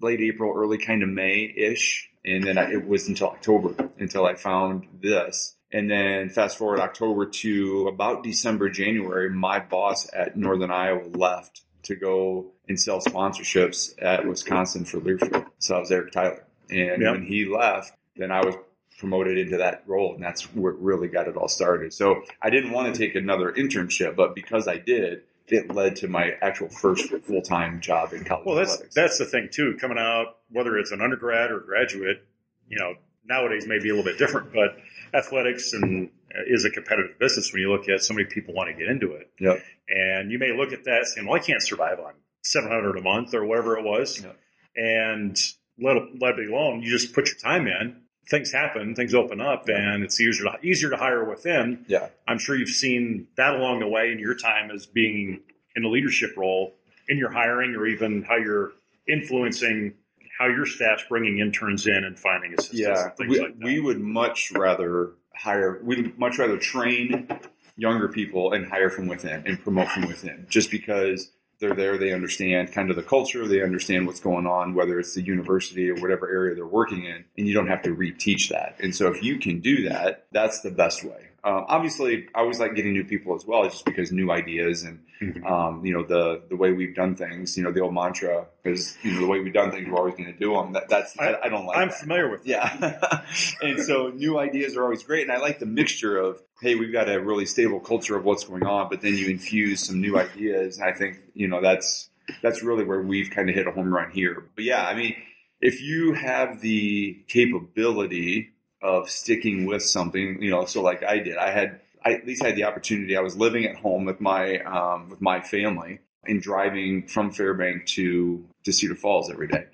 late 0.01 0.21
April, 0.21 0.53
early 0.55 0.79
kind 0.79 1.03
of 1.03 1.09
May 1.09 1.53
ish, 1.57 2.11
and 2.25 2.45
then 2.45 2.59
I, 2.59 2.73
it 2.73 2.87
was 2.87 3.09
until 3.09 3.29
October 3.29 3.91
until 3.99 4.27
I 4.27 4.35
found 4.35 4.87
this. 5.01 5.57
And 5.73 5.91
then 5.91 6.29
fast 6.29 6.57
forward 6.59 6.79
October 6.79 7.27
to 7.27 7.89
about 7.89 8.23
December, 8.23 8.69
January, 8.69 9.31
my 9.31 9.59
boss 9.59 10.09
at 10.13 10.37
Northern 10.37 10.71
Iowa 10.71 11.09
left 11.15 11.63
to 11.85 11.97
go 11.97 12.53
and 12.69 12.79
sell 12.79 13.01
sponsorships 13.01 13.93
at 14.01 14.27
Wisconsin 14.27 14.85
for 14.85 15.01
Learfield. 15.01 15.47
So 15.59 15.77
I 15.77 15.81
was 15.81 15.91
Eric 15.91 16.13
Tyler. 16.13 16.45
And 16.71 17.03
Yep. 17.03 17.13
when 17.13 17.23
he 17.25 17.47
left, 17.47 17.93
then 18.17 18.31
I 18.31 18.45
was 18.45 18.55
promoted 18.99 19.37
into 19.39 19.57
that 19.59 19.83
role 19.87 20.15
and 20.15 20.23
that's 20.23 20.43
what 20.55 20.81
really 20.81 21.09
got 21.09 21.29
it 21.29 21.37
all 21.37 21.49
started. 21.49 21.93
So 21.93 22.23
I 22.41 22.51
didn't 22.51 22.73
want 22.73 22.95
to 22.95 22.99
take 22.99 23.15
another 23.15 23.53
internship, 23.53 24.17
but 24.17 24.35
because 24.35 24.69
I 24.69 24.79
did, 24.79 25.23
it 25.49 25.71
led 25.75 25.97
to 25.97 26.09
my 26.09 26.33
actual 26.41 26.69
first 26.69 27.11
full-time 27.25 27.81
job 27.81 28.13
in 28.13 28.25
college 28.25 28.47
Well, 28.47 28.57
that's 28.57 28.73
athletics. 28.75 28.95
that's 28.95 29.19
the 29.19 29.25
thing 29.27 29.49
too. 29.53 29.77
Coming 29.81 29.99
out, 29.99 30.39
whether 30.51 30.79
it's 30.79 30.91
an 30.93 31.01
undergrad 31.03 31.51
or 31.51 31.61
graduate, 31.61 32.25
you 32.69 32.79
know, 32.79 32.95
nowadays 33.27 33.67
may 33.67 33.79
be 33.79 33.91
a 33.91 33.95
little 33.95 34.11
bit 34.11 34.19
different, 34.19 34.53
but 34.53 34.77
athletics 35.13 35.73
and 35.73 36.09
uh, 36.35 36.41
is 36.47 36.65
a 36.65 36.71
competitive 36.71 37.19
business 37.19 37.53
when 37.53 37.61
you 37.63 37.71
look 37.71 37.89
at 37.89 38.03
so 38.03 38.15
many 38.15 38.27
people 38.27 38.55
want 38.55 38.69
to 38.71 38.75
get 38.75 38.89
into 38.89 39.13
it. 39.13 39.31
Yep. 39.39 39.63
And 39.89 40.31
you 40.31 40.39
may 40.39 40.57
look 40.57 40.73
at 40.73 40.85
that 40.85 41.07
saying, 41.07 41.27
"Well, 41.27 41.37
I 41.37 41.45
can't 41.45 41.63
survive 41.63 42.01
on 42.01 42.15
seven 42.43 42.71
hundred 42.71 42.97
a 42.97 43.03
month 43.03 43.35
or 43.35 43.45
whatever 43.45 43.77
it 43.79 43.85
was," 43.85 44.23
Yep. 44.23 44.37
and 44.77 45.37
let 45.79 45.97
let 46.21 46.39
it 46.39 46.49
alone. 46.49 46.83
You 46.83 46.91
just 46.91 47.13
put 47.15 47.27
your 47.27 47.37
time 47.37 47.67
in. 47.67 47.97
Things 48.29 48.53
happen, 48.53 48.95
things 48.95 49.15
open 49.15 49.41
up, 49.41 49.69
and 49.69 50.03
it's 50.03 50.21
easier 50.21 50.45
to 50.45 50.67
easier 50.67 50.91
to 50.91 50.97
hire 50.97 51.25
within. 51.25 51.85
Yeah. 51.89 52.09
I'm 52.27 52.39
sure 52.39 52.57
you've 52.57 52.69
seen 52.71 53.29
that 53.37 53.55
along 53.55 53.81
the 53.81 53.89
way 53.89 54.11
in 54.13 54.19
your 54.19 54.35
time 54.35 54.71
as 54.71 54.87
being 54.87 55.41
in 55.77 55.85
a 55.85 55.89
leadership 55.89 56.37
role 56.37 56.75
in 57.09 57.19
your 57.19 57.31
hiring 57.31 57.75
or 57.75 57.87
even 57.87 58.23
how 58.23 58.37
you're 58.37 58.73
influencing 59.07 59.95
how 60.39 60.47
your 60.47 60.67
staff's 60.67 61.05
bringing 61.09 61.39
interns 61.39 61.87
in 61.87 62.05
and 62.05 62.19
finding 62.19 62.55
assistants 62.55 62.81
Yeah, 62.81 63.11
we, 63.27 63.41
like 63.41 63.55
we 63.63 63.81
would 63.81 64.01
much 64.01 64.53
rather 64.53 65.13
hire. 65.35 65.81
We'd 65.83 66.19
much 66.19 66.39
rather 66.39 66.57
train 66.59 67.29
younger 67.77 68.09
people 68.09 68.53
and 68.53 68.67
hire 68.67 68.91
from 68.91 69.07
within 69.07 69.45
and 69.47 69.61
promote 69.61 69.89
from 69.89 70.09
within, 70.09 70.47
just 70.49 70.71
because 70.71 71.31
they're 71.65 71.77
there. 71.77 71.99
They 71.99 72.13
understand 72.13 72.73
kind 72.73 72.91
of 72.91 72.97
the 72.97 73.03
culture. 73.03 73.47
They 73.47 73.63
understand 73.63 74.07
what's 74.07 74.21
going 74.21 74.47
on, 74.47 74.75
whether 74.75 74.99
it's 74.99 75.15
the 75.15 75.23
university 75.23 75.91
or 75.91 75.95
whatever 75.95 76.29
area 76.29 76.55
they're 76.55 76.67
working 76.67 77.05
in, 77.05 77.25
and 77.39 77.47
you 77.47 77.55
don't 77.55 77.69
have 77.69 77.83
to 77.83 77.95
reteach 77.95 78.49
that. 78.51 78.77
And 78.81 78.95
so, 78.95 79.11
if 79.11 79.23
you 79.23 79.39
can 79.39 79.61
do 79.61 79.89
that, 79.89 80.27
that's 80.33 80.61
the 80.61 80.71
best 80.71 81.05
way. 81.05 81.29
Um, 81.45 81.67
obviously, 81.69 82.27
I 82.35 82.41
always 82.41 82.59
like 82.59 82.75
getting 82.75 82.95
new 82.95 83.05
people 83.05 83.35
as 83.35 83.45
well, 83.45 83.65
just 83.65 83.85
because 83.85 84.11
new 84.11 84.31
ideas 84.33 84.83
and 84.83 85.01
Mhm. 85.23 85.45
um, 85.49 85.85
you 85.87 85.93
know 85.93 86.03
the 86.03 86.43
the 86.49 86.57
way 86.57 86.73
we've 86.73 86.95
done 86.95 87.15
things. 87.17 87.57
You 87.57 87.63
know, 87.65 87.71
the 87.71 87.81
old 87.81 87.95
mantra 87.95 88.47
is 88.65 88.97
you 89.03 89.13
know 89.13 89.21
the 89.21 89.27
way 89.27 89.41
we've 89.41 89.53
done 89.53 89.71
things, 89.71 89.87
we're 89.89 89.97
always 89.99 90.15
going 90.15 90.33
to 90.33 90.39
do 90.39 90.55
them. 90.55 90.73
That, 90.73 90.89
that's 90.89 91.17
I, 91.19 91.37
I 91.45 91.49
don't 91.51 91.67
like. 91.67 91.77
I'm 91.77 91.89
that. 91.89 91.99
familiar 92.01 92.31
with 92.31 92.45
that. 92.45 92.49
Yeah. 92.83 93.25
and 93.63 93.79
so 93.81 94.09
new 94.09 94.39
ideas 94.39 94.77
are 94.77 94.83
always 94.85 95.03
great. 95.05 95.23
And 95.23 95.33
I 95.33 95.39
like 95.39 95.59
the 95.59 95.67
mixture 95.67 96.17
of, 96.17 96.43
hey, 96.63 96.75
we've 96.75 96.93
got 96.93 97.09
a 97.11 97.21
really 97.21 97.47
stable 97.47 97.79
culture 97.79 98.17
of 98.17 98.25
what's 98.25 98.45
going 98.45 98.65
on, 98.65 98.89
but 98.89 99.03
then 99.03 99.15
you 99.17 99.29
infuse 99.29 99.87
some 99.87 100.01
new 100.01 100.19
ideas. 100.19 100.79
And 100.79 100.89
I 100.89 100.93
think, 100.93 101.19
you 101.35 101.47
know, 101.47 101.61
that's, 101.61 102.09
that's 102.43 102.63
really 102.63 102.85
where 102.85 103.01
we've 103.03 103.31
kind 103.31 103.49
of 103.51 103.55
hit 103.55 103.67
a 103.67 103.71
home 103.71 103.93
run 103.95 104.11
here. 104.11 104.47
But 104.57 104.65
yeah, 104.65 104.85
I 104.85 104.95
mean, 104.95 105.15
if 105.61 105.81
you 105.81 106.15
have 106.15 106.61
the 106.61 107.23
capability 107.29 108.51
of 108.85 109.11
sticking 109.11 109.67
with 109.67 109.83
something, 109.83 110.41
you 110.43 110.51
know, 110.51 110.67
so 110.67 110.83
like 110.83 111.03
I 111.03 111.19
did, 111.19 111.37
I 111.37 111.51
had, 111.51 111.81
I 112.05 112.13
at 112.13 112.27
least 112.27 112.45
had 112.45 112.55
the 112.55 112.65
opportunity. 112.65 113.17
I 113.17 113.21
was 113.23 113.37
living 113.37 113.65
at 113.65 113.77
home 113.77 114.05
with 114.05 114.21
my, 114.21 114.59
um, 114.59 115.09
with 115.09 115.23
my 115.23 115.41
family 115.41 116.01
and 116.27 116.41
driving 116.41 117.09
from 117.09 117.33
Fairbank 117.33 117.87
to, 117.87 118.45
to 118.65 118.73
Cedar 118.73 118.95
Falls 118.95 119.31
every 119.31 119.49
day 119.49 119.67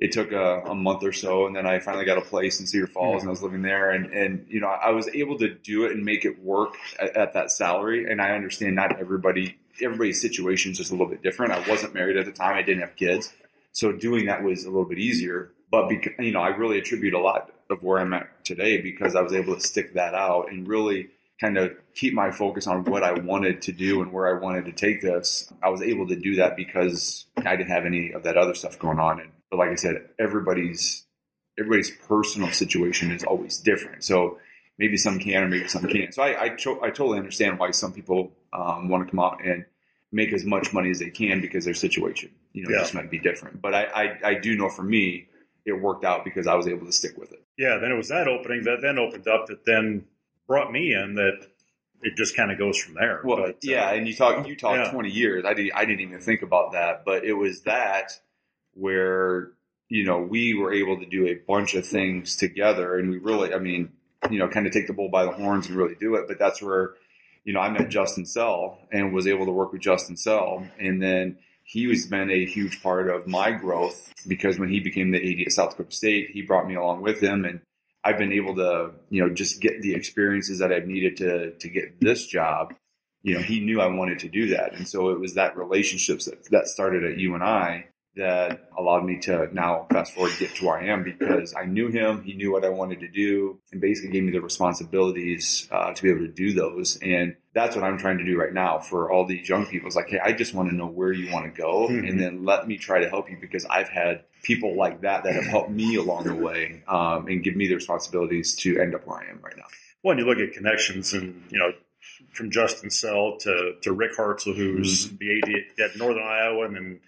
it 0.00 0.12
took 0.12 0.32
a, 0.32 0.62
a, 0.62 0.74
month 0.74 1.04
or 1.04 1.12
so 1.12 1.46
and 1.46 1.54
then 1.54 1.66
I 1.66 1.78
finally 1.78 2.06
got 2.06 2.16
a 2.16 2.22
place 2.22 2.58
in 2.58 2.66
Cedar 2.66 2.86
Falls 2.86 3.22
and 3.22 3.28
I 3.28 3.30
was 3.30 3.42
living 3.42 3.60
there 3.60 3.90
and, 3.90 4.06
and, 4.06 4.46
you 4.48 4.58
know, 4.60 4.68
I 4.68 4.90
was 4.90 5.08
able 5.08 5.38
to 5.38 5.54
do 5.54 5.84
it 5.84 5.92
and 5.92 6.04
make 6.04 6.24
it 6.24 6.42
work 6.42 6.74
at, 6.98 7.16
at 7.16 7.34
that 7.34 7.52
salary. 7.52 8.10
And 8.10 8.20
I 8.20 8.30
understand 8.30 8.74
not 8.74 8.98
everybody, 8.98 9.58
everybody's 9.82 10.20
situation 10.20 10.72
is 10.72 10.78
just 10.78 10.90
a 10.90 10.94
little 10.94 11.06
bit 11.06 11.22
different. 11.22 11.52
I 11.52 11.68
wasn't 11.68 11.92
married 11.92 12.16
at 12.16 12.24
the 12.24 12.32
time. 12.32 12.56
I 12.56 12.62
didn't 12.62 12.80
have 12.80 12.96
kids. 12.96 13.30
So 13.72 13.92
doing 13.92 14.26
that 14.26 14.42
was 14.42 14.64
a 14.64 14.70
little 14.70 14.86
bit 14.86 14.98
easier, 14.98 15.52
but 15.70 15.88
because, 15.88 16.14
you 16.18 16.32
know, 16.32 16.40
I 16.40 16.48
really 16.48 16.78
attribute 16.78 17.12
a 17.12 17.20
lot 17.20 17.50
of 17.70 17.82
where 17.82 17.98
I'm 17.98 18.12
at 18.12 18.44
today 18.44 18.80
because 18.80 19.14
I 19.14 19.20
was 19.22 19.32
able 19.32 19.54
to 19.54 19.60
stick 19.60 19.94
that 19.94 20.14
out 20.14 20.50
and 20.50 20.66
really 20.66 21.08
kind 21.40 21.56
of 21.56 21.72
keep 21.94 22.12
my 22.12 22.30
focus 22.30 22.66
on 22.66 22.84
what 22.84 23.02
I 23.02 23.12
wanted 23.12 23.62
to 23.62 23.72
do 23.72 24.02
and 24.02 24.12
where 24.12 24.28
I 24.28 24.38
wanted 24.40 24.66
to 24.66 24.72
take 24.72 25.00
this. 25.00 25.50
I 25.62 25.70
was 25.70 25.80
able 25.82 26.06
to 26.08 26.16
do 26.16 26.36
that 26.36 26.56
because 26.56 27.24
I 27.36 27.56
didn't 27.56 27.70
have 27.70 27.86
any 27.86 28.12
of 28.12 28.24
that 28.24 28.36
other 28.36 28.54
stuff 28.54 28.78
going 28.78 28.98
on. 28.98 29.20
And, 29.20 29.30
but 29.50 29.58
like 29.58 29.70
I 29.70 29.74
said, 29.76 30.08
everybody's 30.18 31.04
everybody's 31.58 31.90
personal 31.90 32.50
situation 32.52 33.10
is 33.10 33.24
always 33.24 33.58
different. 33.58 34.04
So 34.04 34.38
maybe 34.78 34.96
some 34.96 35.18
can 35.18 35.42
or 35.44 35.48
maybe 35.48 35.68
some 35.68 35.84
can't. 35.86 36.12
So 36.14 36.22
I 36.22 36.42
I, 36.42 36.48
cho- 36.56 36.80
I 36.82 36.88
totally 36.90 37.18
understand 37.18 37.58
why 37.58 37.70
some 37.70 37.92
people 37.92 38.32
um, 38.52 38.88
want 38.88 39.04
to 39.06 39.10
come 39.10 39.20
out 39.20 39.44
and 39.44 39.64
make 40.12 40.32
as 40.32 40.44
much 40.44 40.72
money 40.72 40.90
as 40.90 40.98
they 40.98 41.10
can 41.10 41.40
because 41.40 41.64
their 41.64 41.74
situation 41.74 42.30
you 42.52 42.64
know 42.64 42.70
Yeah. 42.70 42.80
just 42.80 42.94
might 42.94 43.10
be 43.10 43.18
different. 43.18 43.62
But 43.62 43.74
I, 43.74 43.84
I 43.84 44.18
I 44.30 44.34
do 44.34 44.56
know 44.56 44.68
for 44.68 44.82
me 44.82 45.28
it 45.64 45.72
worked 45.72 46.04
out 46.04 46.24
because 46.24 46.46
I 46.46 46.54
was 46.54 46.66
able 46.66 46.86
to 46.86 46.92
stick 46.92 47.16
with 47.16 47.32
it. 47.32 47.42
Yeah, 47.58 47.78
then 47.78 47.92
it 47.92 47.96
was 47.96 48.08
that 48.08 48.28
opening 48.28 48.64
that 48.64 48.80
then 48.80 48.98
opened 48.98 49.28
up 49.28 49.46
that 49.46 49.64
then 49.64 50.06
brought 50.46 50.72
me 50.72 50.94
in 50.94 51.14
that 51.14 51.46
it 52.02 52.16
just 52.16 52.36
kind 52.36 52.50
of 52.50 52.58
goes 52.58 52.78
from 52.78 52.94
there. 52.94 53.20
Well, 53.24 53.36
But, 53.36 53.50
uh, 53.50 53.58
yeah, 53.62 53.90
and 53.92 54.06
you 54.06 54.14
talk 54.14 54.46
you 54.46 54.56
talk 54.56 54.76
yeah. 54.76 54.90
twenty 54.90 55.10
years. 55.10 55.44
I 55.46 55.54
did 55.54 55.72
I 55.74 55.84
didn't 55.84 56.00
even 56.00 56.20
think 56.20 56.42
about 56.42 56.72
that, 56.72 57.04
but 57.04 57.24
it 57.24 57.34
was 57.34 57.62
that 57.62 58.12
where 58.74 59.52
you 59.88 60.04
know 60.04 60.18
we 60.18 60.54
were 60.54 60.72
able 60.72 60.98
to 60.98 61.06
do 61.06 61.26
a 61.26 61.34
bunch 61.34 61.74
of 61.74 61.86
things 61.86 62.36
together, 62.36 62.98
and 62.98 63.10
we 63.10 63.18
really, 63.18 63.52
I 63.52 63.58
mean, 63.58 63.90
you 64.30 64.38
know, 64.38 64.48
kind 64.48 64.66
of 64.66 64.72
take 64.72 64.86
the 64.86 64.92
bull 64.92 65.10
by 65.10 65.24
the 65.24 65.32
horns 65.32 65.66
and 65.66 65.76
really 65.76 65.94
do 65.94 66.14
it. 66.14 66.26
But 66.26 66.38
that's 66.38 66.62
where 66.62 66.94
you 67.44 67.52
know 67.52 67.60
I 67.60 67.70
met 67.70 67.90
Justin 67.90 68.24
Sell 68.24 68.78
and 68.90 69.12
was 69.12 69.26
able 69.26 69.46
to 69.46 69.52
work 69.52 69.72
with 69.72 69.82
Justin 69.82 70.16
Sell, 70.16 70.66
and 70.78 71.02
then 71.02 71.38
he 71.70 71.88
has 71.88 72.06
been 72.06 72.30
a 72.30 72.44
huge 72.44 72.82
part 72.82 73.08
of 73.08 73.26
my 73.26 73.52
growth 73.52 74.12
because 74.26 74.58
when 74.58 74.68
he 74.68 74.80
became 74.80 75.10
the 75.10 75.18
AD 75.18 75.46
at 75.46 75.52
South 75.52 75.70
Dakota 75.70 75.94
State, 75.94 76.30
he 76.32 76.42
brought 76.42 76.66
me 76.68 76.74
along 76.74 77.02
with 77.02 77.20
him 77.20 77.44
and. 77.44 77.60
I've 78.02 78.16
been 78.16 78.32
able 78.32 78.54
to, 78.54 78.92
you 79.10 79.22
know, 79.22 79.28
just 79.28 79.60
get 79.60 79.82
the 79.82 79.92
experiences 79.92 80.60
that 80.60 80.72
I've 80.72 80.86
needed 80.86 81.18
to 81.18 81.50
to 81.50 81.68
get 81.68 82.00
this 82.00 82.26
job 82.26 82.72
you 83.22 83.34
know, 83.34 83.40
he 83.40 83.60
knew 83.60 83.80
I 83.80 83.86
wanted 83.86 84.20
to 84.20 84.28
do 84.28 84.48
that. 84.48 84.74
And 84.74 84.88
so 84.88 85.10
it 85.10 85.20
was 85.20 85.34
that 85.34 85.56
relationships 85.56 86.24
that, 86.24 86.44
that 86.50 86.68
started 86.68 87.04
at 87.04 87.18
UNI 87.18 87.86
that 88.20 88.68
allowed 88.78 89.04
me 89.04 89.18
to 89.20 89.48
now 89.52 89.86
fast 89.90 90.14
forward 90.14 90.32
get 90.38 90.54
to 90.56 90.66
where 90.66 90.78
I 90.78 90.86
am 90.86 91.02
because 91.02 91.54
I 91.54 91.64
knew 91.64 91.88
him. 91.88 92.22
He 92.22 92.34
knew 92.34 92.52
what 92.52 92.64
I 92.64 92.68
wanted 92.68 93.00
to 93.00 93.08
do 93.08 93.58
and 93.72 93.80
basically 93.80 94.10
gave 94.12 94.22
me 94.24 94.30
the 94.32 94.40
responsibilities 94.40 95.68
uh, 95.70 95.92
to 95.92 96.02
be 96.02 96.10
able 96.10 96.20
to 96.26 96.32
do 96.32 96.52
those. 96.52 96.98
And 97.02 97.36
that's 97.54 97.74
what 97.76 97.84
I'm 97.84 97.98
trying 97.98 98.18
to 98.18 98.24
do 98.24 98.36
right 98.38 98.52
now 98.52 98.78
for 98.78 99.10
all 99.10 99.26
these 99.26 99.48
young 99.48 99.66
people. 99.66 99.86
It's 99.86 99.96
like, 99.96 100.08
hey, 100.08 100.20
I 100.22 100.32
just 100.32 100.54
want 100.54 100.70
to 100.70 100.74
know 100.74 100.86
where 100.86 101.12
you 101.12 101.32
want 101.32 101.52
to 101.52 101.60
go 101.60 101.88
Mhm. 101.88 102.08
and 102.08 102.20
then 102.20 102.44
let 102.44 102.66
me 102.68 102.76
try 102.78 103.00
to 103.00 103.08
help 103.08 103.30
you 103.30 103.36
because 103.40 103.64
I've 103.66 103.88
had 103.88 104.24
people 104.42 104.76
like 104.76 105.00
that 105.02 105.24
that 105.24 105.34
have 105.34 105.46
helped 105.46 105.70
me 105.70 105.96
along 105.96 106.24
the 106.24 106.34
way 106.34 106.82
um, 106.88 107.26
and 107.28 107.42
give 107.42 107.56
me 107.56 107.68
the 107.68 107.74
responsibilities 107.74 108.54
to 108.56 108.78
end 108.80 108.94
up 108.94 109.06
where 109.06 109.18
I 109.18 109.30
am 109.30 109.40
right 109.42 109.56
now. 109.56 109.64
Well, 110.02 110.12
and 110.12 110.20
you 110.20 110.26
look 110.26 110.38
at 110.38 110.54
connections, 110.54 111.12
and 111.12 111.42
you 111.50 111.58
know, 111.58 111.72
from 112.32 112.50
Justin 112.50 112.88
Sell 112.90 113.36
to 113.40 113.74
to 113.82 113.92
Rick 113.92 114.12
Hartzell, 114.16 114.54
who's 114.56 115.08
Mm-hmm. 115.08 115.16
the 115.18 115.62
AD 115.82 115.90
at 115.90 115.96
Northern 115.98 116.22
Iowa, 116.22 116.64
and 116.64 116.74
then 116.76 117.00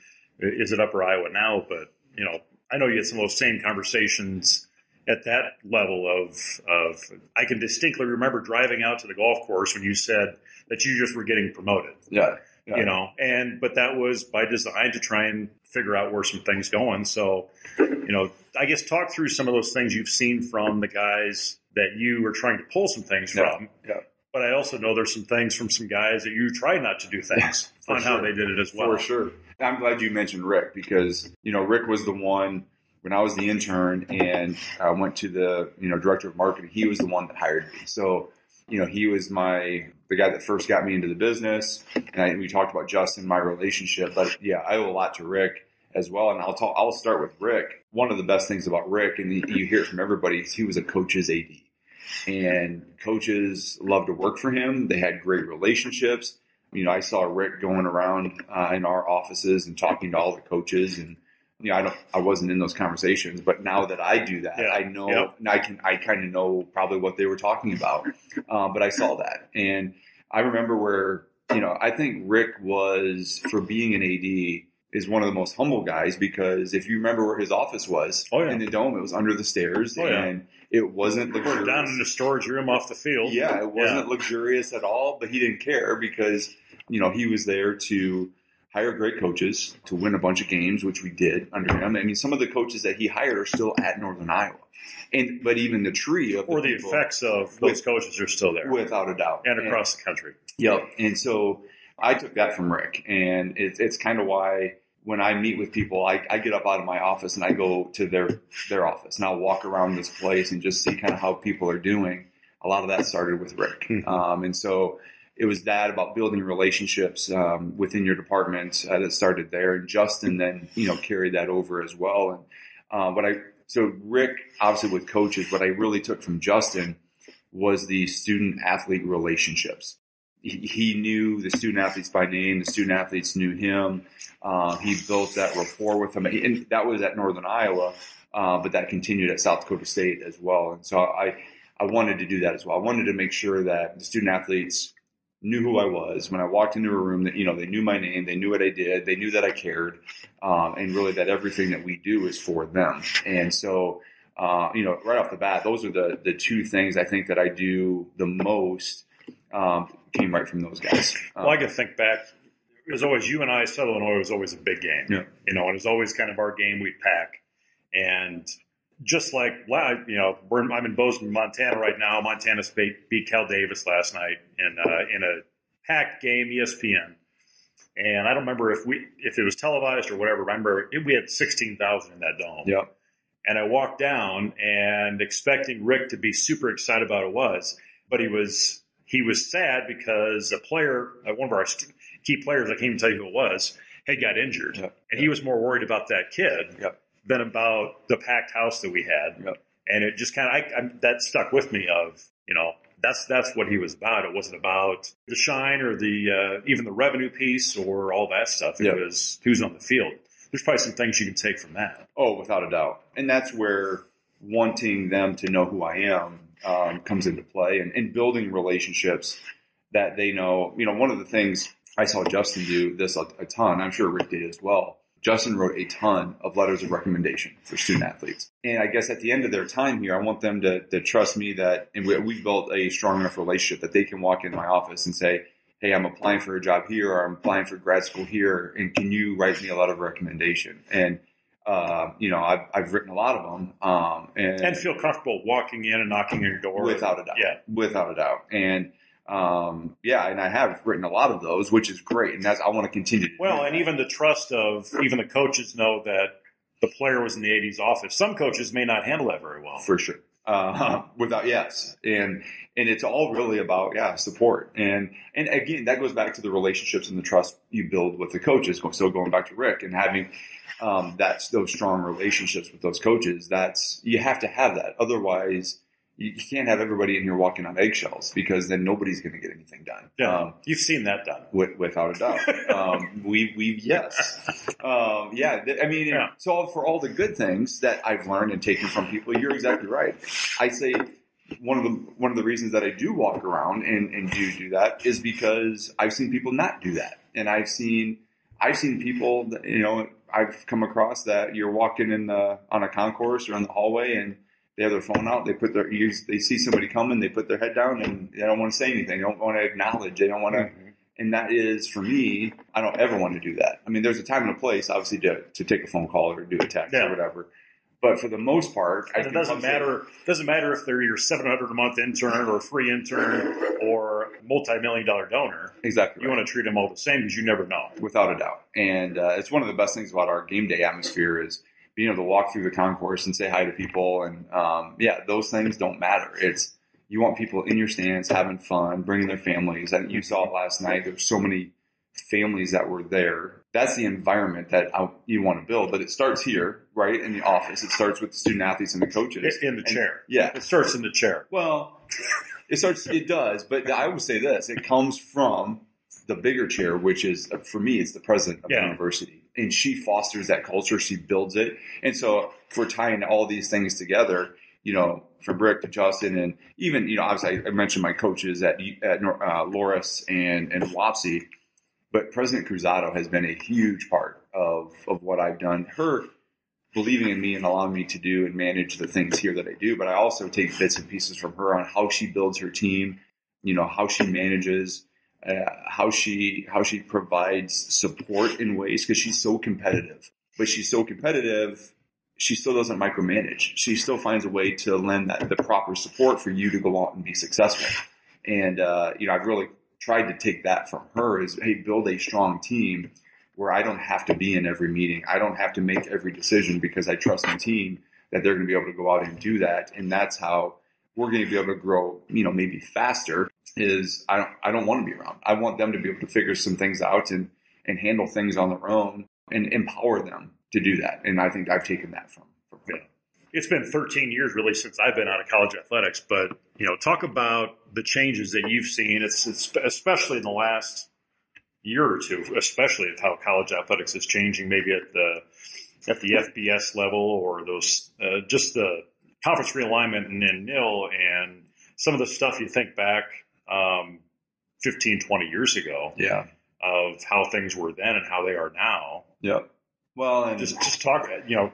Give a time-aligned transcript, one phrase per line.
[0.43, 1.65] is it Upper Iowa now?
[1.69, 2.39] But you know,
[2.71, 4.67] I know you get some of those same conversations
[5.09, 6.37] at that level of
[6.69, 7.01] of.
[7.37, 10.37] I can distinctly remember driving out to the golf course when you said
[10.69, 11.95] that you just were getting promoted.
[12.11, 12.37] Yeah.
[12.67, 12.77] Yeah.
[12.77, 16.41] You know, and but that was by design to try and figure out where some
[16.41, 17.05] things going.
[17.05, 20.87] So, you know, I guess talk through some of those things you've seen from the
[20.87, 23.51] guys that you were trying to pull some things Yeah.
[23.57, 23.69] from.
[23.89, 24.01] Yeah.
[24.33, 27.09] But I also know there's some things from some guys that you try not to
[27.09, 28.91] do things on how they did it as well.
[28.93, 29.33] For sure.
[29.61, 32.65] I'm glad you mentioned Rick because, you know, Rick was the one
[33.03, 36.71] when I was the intern and I went to the, you know, director of marketing,
[36.73, 37.81] he was the one that hired me.
[37.85, 38.31] So,
[38.69, 41.85] you know, he was my, the guy that first got me into the business.
[41.95, 45.25] And I, we talked about Justin, my relationship, but yeah, I owe a lot to
[45.25, 46.31] Rick as well.
[46.31, 47.85] And I'll talk, I'll start with Rick.
[47.91, 50.53] One of the best things about Rick, and you you hear it from everybody, is
[50.53, 51.45] he was a coach's AD
[52.27, 54.89] and coaches loved to work for him.
[54.89, 56.37] They had great relationships.
[56.73, 60.35] You know, I saw Rick going around uh, in our offices and talking to all
[60.35, 61.17] the coaches, and
[61.61, 64.59] you know, I don't, I wasn't in those conversations, but now that I do that,
[64.59, 64.69] Yeah.
[64.73, 65.27] I know, Yeah.
[65.39, 68.07] and I can, I kind of know probably what they were talking about.
[68.49, 69.95] Um, but I saw that, and
[70.31, 75.23] I remember where, you know, I think Rick was for being an AD is one
[75.23, 78.51] of the most humble guys because if you remember where his office was Oh, yeah.
[78.53, 80.25] in the dome, it was under the stairs, Oh, yeah.
[80.25, 81.67] and it wasn't We're luxurious.
[81.67, 83.33] down in the storage room off the field.
[83.33, 86.55] Yeah, it wasn't luxurious at all, but he didn't care because,
[86.89, 88.31] you know, he was there to
[88.73, 91.95] hire great coaches to win a bunch of games, which we did under him.
[91.97, 94.57] I mean, some of the coaches that he hired are still at Northern Iowa.
[95.13, 98.71] And, but even the tree of Or the effects of those coaches are still there
[98.71, 99.43] without a doubt.
[99.45, 100.33] and across the country.
[100.59, 100.81] Yep.
[100.99, 101.63] And so
[101.99, 105.73] I took that from Rick, and it's it's kind of why when I meet with
[105.73, 108.87] people, I, I get up out of my office and I go to their their
[108.87, 111.79] office, and I'll walk around this place and just see kind of how people are
[111.79, 112.27] doing.
[112.65, 114.07] A lot of that started with Rick, Mhm.
[114.07, 115.01] um, and so
[115.37, 119.89] it was that about building relationships um, within your department uh, that started there, and
[119.89, 122.31] Justin then you know carried that over as well.
[122.31, 122.45] And
[122.91, 123.35] uh, what I
[123.67, 126.97] so Rick obviously with coaches, what I really took from Justin
[127.51, 129.97] was the student athlete relationships
[130.43, 132.59] he knew the student athletes by name.
[132.59, 134.07] The student athletes knew him.
[134.43, 137.95] Uh, he built that rapport with them, and that was at Northern Iowa,
[138.35, 140.73] uh, but that continued at South Dakota State as well.
[140.73, 141.37] And so I,
[141.79, 142.77] I wanted to do that as well.
[142.77, 144.93] I wanted to make sure that the student athletes
[145.43, 147.83] knew who I was when I walked into a room that, you know, they knew
[147.83, 149.99] my name, they knew what I did, they knew that I cared,
[150.41, 153.03] um, and really that everything that we do is for them.
[153.27, 154.03] And so,
[154.37, 157.27] uh, you know, right off the bat, those are the, the two things I think
[157.27, 159.05] that I do the most,
[159.53, 161.17] um, came right from those guys.
[161.37, 162.21] well, I can think back.
[162.87, 165.07] It was always you and I, Southern Illinois was always a big game.
[165.09, 165.23] Yeah.
[165.47, 167.35] You know, and it was always kind of our game we'd pack.
[167.95, 168.47] And
[169.03, 172.21] just like you know, I'm in Bozeman, Montana right now.
[172.21, 175.41] Montana State beat Cal Davis last night in uh, in a
[175.87, 177.15] packed game, ESPN.
[177.97, 180.39] And I don't remember if we if it was televised or whatever.
[180.39, 182.65] I remember it, we had sixteen thousand in that dome.
[182.67, 182.97] Yep.
[183.45, 187.77] And I walked down and expecting Rick to be super excited about it was,
[188.09, 188.82] but he was
[189.13, 191.67] he was sad because a player, uh, one of our
[192.25, 195.29] key players, I can't even tell you who it was, had got injured, and he
[195.29, 196.83] was more worried about that kid
[197.27, 199.45] than about the packed house that we had.
[199.87, 203.69] And it just kind of that stuck with me of you know that's that's what
[203.69, 204.25] he was about.
[204.25, 208.49] It wasn't about the shine or the uh, even the revenue piece or all that
[208.49, 208.81] stuff.
[208.81, 210.15] It was who's on the field.
[210.51, 212.09] There's probably some things you can take from that.
[212.17, 214.01] Oh, without a doubt, and that's where
[214.41, 219.39] wanting them to know who I am um, comes into play, and, and building relationships
[219.93, 220.75] that they know.
[220.77, 223.81] You know, one of the things I saw Justin do this a, a ton.
[223.81, 227.77] I'm sure Rick did as well Justin wrote a ton of letters of recommendation for
[227.77, 228.51] student athletes.
[228.65, 231.01] And I guess at the end of their time here, I want them to, to
[231.01, 234.45] trust me that, and we, we've built a strong enough relationship that they can walk
[234.45, 235.45] into my office and say,
[235.81, 238.73] Hey, I'm applying for a job here or I'm applying for grad school here.
[238.77, 240.83] And can you write me a letter of recommendation?
[240.93, 241.21] And,
[241.67, 243.75] uh, you know, I've, I've written a lot of them.
[243.83, 246.85] Um, and, and feel comfortable walking in and knocking on your door.
[246.85, 247.37] Without a doubt.
[247.39, 247.59] Yeah.
[247.73, 248.47] Without a doubt.
[248.51, 248.93] And,
[249.29, 252.61] um, yeah, and I have written a lot of those, which is great, and that's
[252.61, 253.29] I want to continue.
[253.29, 256.41] To well, and even the trust of even the coaches know that
[256.81, 258.17] the player was in the AD's office.
[258.17, 260.17] Some coaches may not handle that very well, for sure.
[260.45, 262.43] Uh, without yes, and
[262.77, 266.51] and it's all really about yeah support, and and again that goes back to the
[266.51, 268.81] relationships and the trust you build with the coaches.
[268.93, 270.31] So going back to Rick and having
[270.81, 273.49] um, that's those strong relationships with those coaches.
[273.49, 275.79] That's you have to have that, otherwise
[276.17, 279.51] you can't have everybody in here walking on eggshells because then nobody's going to get
[279.51, 280.11] anything done.
[280.19, 282.71] Yeah, um, you've seen that done with, without a doubt.
[282.71, 285.65] um, we we yes, um, yeah.
[285.83, 286.31] I mean, yeah.
[286.39, 289.89] so for all the good things that I've learned and taken from people, you're exactly
[289.89, 290.15] right.
[290.61, 290.95] I say
[291.61, 294.53] one of the one of the reasons that I do walk around and, and do
[294.53, 298.19] do that is because I've seen people not do that, and I've seen
[298.61, 302.83] I've seen people that, you know I've come across that you're walking in the on
[302.83, 304.37] a concourse or in the hallway and
[304.77, 307.47] they have their phone out, they put their ears, they see somebody coming, they put
[307.47, 309.19] their head down and they don't want to say anything.
[309.19, 310.19] They don't want to acknowledge.
[310.19, 310.63] They don't want to.
[310.63, 310.89] Mm-hmm.
[311.19, 313.83] And that is for me, I don't ever want to do that.
[313.87, 316.33] I mean, there's a time and a place, obviously, to, to take a phone call
[316.33, 317.05] or do a text yeah.
[317.05, 317.49] or whatever.
[318.03, 320.01] But for the most part, it doesn't matter.
[320.01, 323.57] It doesn't matter if they're your seven hundred a month intern or a free intern
[323.81, 325.73] or multi million dollar donor.
[325.85, 326.25] Exactly.
[326.25, 326.37] You right.
[326.37, 327.91] want to treat them all the same because you never know.
[328.01, 330.83] Without a doubt, and uh, it's one of the best things about our game day
[330.83, 331.63] atmosphere is
[331.95, 334.25] being able to walk through the concourse and say hi to people.
[334.25, 336.33] And um, yeah, those things don't matter.
[336.41, 336.77] It's
[337.09, 339.93] you want people in your stands having fun, bringing their families.
[339.93, 341.05] I And you saw it last night.
[341.05, 341.71] There's so many
[342.31, 343.63] families that were there.
[343.73, 345.91] That's the environment that I, you want to build.
[345.91, 347.83] But it starts here, right in the office.
[347.83, 350.23] It starts with the student athletes and the coaches in the and, chair.
[350.29, 351.47] Yeah, it starts in the chair.
[351.51, 352.01] Well,
[352.69, 353.07] it starts.
[353.07, 355.81] It does, but I would say this: it comes from
[356.27, 358.81] the bigger chair, which is for me, it's the president of yeah.
[358.81, 360.99] the university and she fosters that culture.
[360.99, 361.77] She builds it.
[362.03, 366.39] And so if we're tying all these things together, you know, from Rick to Justin
[366.39, 370.85] and even, you know, obviously I mentioned my coaches at, at uh, Loras and, and
[370.85, 371.43] Wapsie,
[372.13, 375.87] but President Cruzado has been a huge part of, of what I've done.
[375.97, 376.25] Her
[376.95, 379.75] believing in me and allowing me to do and manage the things here that I
[379.81, 382.71] do, but I also take bits and pieces from her on how she builds her
[382.71, 383.21] team,
[383.63, 385.07] you know, how she manages,
[385.47, 385.55] uh,
[385.87, 390.31] how she how she provides support in ways because she's so competitive.
[390.59, 391.95] But she's so competitive,
[392.37, 393.73] she still doesn't micromanage.
[393.77, 397.03] She still finds a way to lend that the proper support for you to go
[397.03, 397.87] out and be successful.
[398.47, 399.69] And uh, you know, I've really
[400.03, 403.11] tried to take that from her is hey, build a strong team
[403.55, 405.23] where I don't have to be in every meeting.
[405.29, 408.01] I don't have to make every decision because I trust my team
[408.33, 409.93] that they're going to be able to go out and do that.
[409.95, 410.77] And that's how
[411.15, 414.73] we're going to be able to grow, you know, maybe faster is I don't, I
[414.73, 415.39] don't want to be around.
[415.45, 417.51] I want them to be able to figure some things out and,
[417.87, 421.21] and handle things on their own and empower them to do that.
[421.25, 422.45] And I think I've taken that from.
[423.53, 426.97] It's been 13 years really since I've been out of college athletics, but you know,
[426.97, 429.23] talk about the changes that you've seen.
[429.23, 431.09] It's, it's especially in the last
[431.83, 435.41] year or two, especially of how college athletics is changing, maybe at the,
[436.09, 439.01] at the FBS level or those, uh, just the
[439.45, 441.65] conference realignment and, then NIL and
[441.97, 443.25] some of the stuff you think back
[443.71, 444.21] um,
[444.83, 446.13] 15, 20 years ago.
[446.17, 446.47] Yeah.
[446.85, 449.25] Of how things were then and how they are now.
[449.41, 449.71] Yep.
[450.17, 451.73] Well, and just just talk, you know,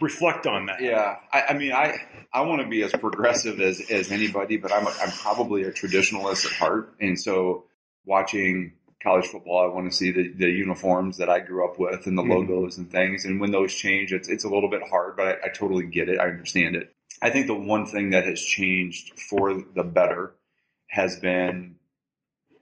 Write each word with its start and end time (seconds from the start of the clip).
reflect 0.00 0.46
on 0.46 0.66
that. 0.66 0.80
Yeah, 0.80 1.16
I, 1.32 1.42
I 1.50 1.52
mean, 1.54 1.72
I 1.72 1.96
I 2.32 2.42
want 2.42 2.62
to 2.62 2.68
be 2.68 2.82
as 2.82 2.92
progressive 2.92 3.60
as 3.60 3.80
as 3.90 4.10
anybody, 4.10 4.56
but 4.56 4.72
I'm 4.72 4.86
a, 4.86 4.90
I'm 5.00 5.12
probably 5.12 5.62
a 5.62 5.70
traditionalist 5.70 6.46
at 6.46 6.52
heart, 6.52 6.94
and 7.00 7.18
so 7.18 7.64
watching 8.04 8.72
college 9.02 9.26
football, 9.26 9.64
I 9.64 9.72
want 9.72 9.90
to 9.90 9.96
see 9.96 10.10
the, 10.10 10.28
the 10.32 10.48
uniforms 10.48 11.18
that 11.18 11.28
I 11.28 11.40
grew 11.40 11.64
up 11.64 11.78
with 11.78 12.06
and 12.06 12.18
the 12.18 12.22
mm-hmm. 12.22 12.32
logos 12.50 12.78
and 12.78 12.90
things. 12.90 13.24
And 13.24 13.40
when 13.40 13.52
those 13.52 13.74
change, 13.74 14.12
it's 14.12 14.28
it's 14.28 14.44
a 14.44 14.48
little 14.48 14.70
bit 14.70 14.82
hard, 14.88 15.16
but 15.16 15.26
I, 15.26 15.32
I 15.44 15.48
totally 15.48 15.86
get 15.86 16.08
it. 16.08 16.18
I 16.18 16.28
understand 16.28 16.76
it. 16.76 16.92
I 17.20 17.30
think 17.30 17.46
the 17.46 17.54
one 17.54 17.86
thing 17.86 18.10
that 18.10 18.26
has 18.26 18.42
changed 18.42 19.18
for 19.18 19.54
the 19.54 19.82
better 19.82 20.34
has 20.88 21.18
been 21.18 21.76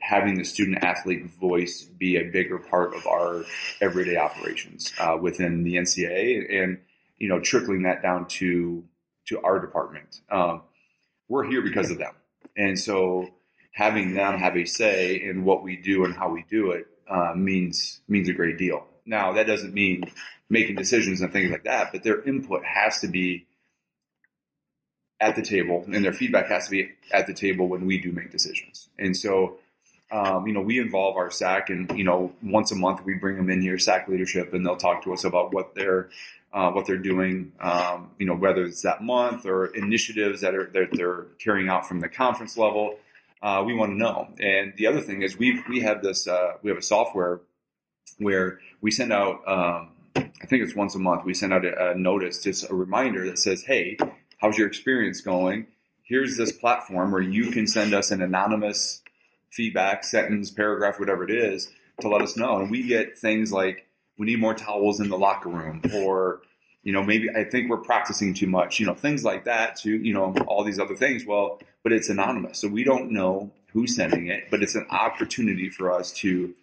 having 0.00 0.38
the 0.38 0.44
student 0.44 0.84
athlete 0.84 1.26
voice 1.30 1.82
be 1.82 2.16
a 2.16 2.24
bigger 2.24 2.58
part 2.58 2.94
of 2.94 3.06
our 3.06 3.44
everyday 3.80 4.16
operations 4.16 4.92
uh, 4.98 5.16
within 5.20 5.64
the 5.64 5.74
NCAA 5.74 6.62
and 6.62 6.78
you 7.18 7.28
know 7.28 7.40
trickling 7.40 7.82
that 7.82 8.02
down 8.02 8.26
to 8.26 8.84
to 9.26 9.40
our 9.40 9.58
department. 9.58 10.20
Um, 10.30 10.62
we're 11.28 11.44
here 11.44 11.62
because 11.62 11.90
of 11.90 11.98
them, 11.98 12.14
and 12.56 12.78
so 12.78 13.28
having 13.72 14.14
them 14.14 14.38
have 14.38 14.56
a 14.56 14.64
say 14.64 15.20
in 15.20 15.44
what 15.44 15.62
we 15.62 15.76
do 15.76 16.04
and 16.04 16.14
how 16.14 16.30
we 16.30 16.44
do 16.48 16.72
it 16.72 16.86
uh, 17.08 17.32
means 17.34 18.00
means 18.08 18.28
a 18.28 18.32
great 18.32 18.58
deal. 18.58 18.86
Now 19.04 19.32
that 19.34 19.46
doesn't 19.46 19.74
mean 19.74 20.10
making 20.48 20.76
decisions 20.76 21.20
and 21.20 21.32
things 21.32 21.50
like 21.50 21.64
that, 21.64 21.92
but 21.92 22.02
their 22.02 22.22
input 22.22 22.64
has 22.64 23.00
to 23.00 23.08
be 23.08 23.46
at 25.18 25.34
the 25.34 25.42
table, 25.42 25.84
and 25.92 26.04
their 26.04 26.12
feedback 26.12 26.48
has 26.48 26.66
to 26.66 26.70
be 26.70 26.90
at 27.12 27.26
the 27.26 27.34
table 27.34 27.68
when 27.68 27.86
we 27.86 27.98
do 27.98 28.12
make 28.12 28.30
decisions. 28.30 28.88
And 28.98 29.16
so 29.16 29.58
um, 30.10 30.46
you 30.46 30.52
know, 30.52 30.60
we 30.60 30.78
involve 30.78 31.16
our 31.16 31.30
SAC 31.30 31.70
and, 31.70 31.90
you 31.98 32.04
know, 32.04 32.32
once 32.42 32.70
a 32.70 32.76
month 32.76 33.04
we 33.04 33.14
bring 33.14 33.36
them 33.36 33.50
in 33.50 33.60
here, 33.60 33.78
SAC 33.78 34.08
leadership, 34.08 34.54
and 34.54 34.64
they'll 34.64 34.76
talk 34.76 35.02
to 35.04 35.12
us 35.12 35.24
about 35.24 35.52
what 35.52 35.74
they're, 35.74 36.10
uh, 36.56 36.70
what 36.70 36.86
they're 36.86 36.96
doing, 36.96 37.52
um, 37.60 38.10
you 38.18 38.24
know, 38.24 38.34
whether 38.34 38.64
it's 38.64 38.80
that 38.80 39.02
month 39.02 39.44
or 39.44 39.66
initiatives 39.66 40.40
that 40.40 40.54
are, 40.54 40.70
that 40.72 40.88
they're 40.92 41.26
carrying 41.38 41.68
out 41.68 41.86
from 41.86 42.00
the 42.00 42.08
conference 42.08 42.56
level. 42.56 42.96
Uh, 43.42 43.62
we 43.64 43.74
want 43.74 43.92
to 43.92 43.96
know. 43.96 44.28
And 44.40 44.72
the 44.78 44.86
other 44.86 45.02
thing 45.02 45.20
is 45.20 45.36
we 45.36 45.62
we 45.68 45.80
have 45.80 46.02
this, 46.02 46.26
uh, 46.26 46.54
we 46.62 46.70
have 46.70 46.78
a 46.78 46.82
software 46.82 47.42
where 48.16 48.58
we 48.80 48.90
send 48.90 49.12
out, 49.12 49.46
um, 49.46 49.90
I 50.16 50.46
think 50.46 50.62
it's 50.62 50.74
once 50.74 50.94
a 50.94 50.98
month, 50.98 51.26
we 51.26 51.34
send 51.34 51.52
out 51.52 51.66
a, 51.66 51.90
a 51.90 51.94
notice, 51.94 52.42
just 52.42 52.70
a 52.70 52.74
reminder 52.74 53.26
that 53.26 53.38
says, 53.38 53.62
Hey, 53.62 53.98
how's 54.38 54.56
your 54.56 54.66
experience 54.66 55.20
going? 55.20 55.66
Here's 56.04 56.38
this 56.38 56.52
platform 56.52 57.12
where 57.12 57.20
you 57.20 57.50
can 57.50 57.66
send 57.66 57.92
us 57.92 58.10
an 58.10 58.22
anonymous 58.22 59.02
feedback, 59.50 60.04
sentence, 60.04 60.50
paragraph, 60.50 60.98
whatever 60.98 61.22
it 61.22 61.30
is, 61.30 61.70
to 62.00 62.08
let 62.08 62.22
us 62.22 62.34
know. 62.34 62.60
And 62.60 62.70
we 62.70 62.84
get 62.84 63.18
things 63.18 63.52
like, 63.52 63.85
we 64.18 64.26
need 64.26 64.40
more 64.40 64.54
towels 64.54 65.00
in 65.00 65.08
the 65.08 65.18
locker 65.18 65.48
room, 65.48 65.82
or, 65.94 66.40
you 66.82 66.92
know, 66.92 67.02
maybe 67.02 67.28
I 67.30 67.44
think 67.44 67.68
we're 67.68 67.78
practicing 67.78 68.34
too 68.34 68.46
much, 68.46 68.80
you 68.80 68.86
know, 68.86 68.94
things 68.94 69.24
like 69.24 69.44
that 69.44 69.76
to, 69.80 69.90
you 69.90 70.14
know, 70.14 70.34
all 70.46 70.64
these 70.64 70.78
other 70.78 70.96
things. 70.96 71.24
Well, 71.26 71.60
but 71.82 71.92
it's 71.92 72.08
anonymous. 72.08 72.58
So 72.58 72.68
we 72.68 72.84
don't 72.84 73.10
know 73.10 73.50
who's 73.72 73.94
sending 73.94 74.28
it, 74.28 74.44
but 74.50 74.62
it's 74.62 74.74
an 74.74 74.86
opportunity 74.90 75.68
for 75.68 75.92
us 75.92 76.12
to 76.14 76.54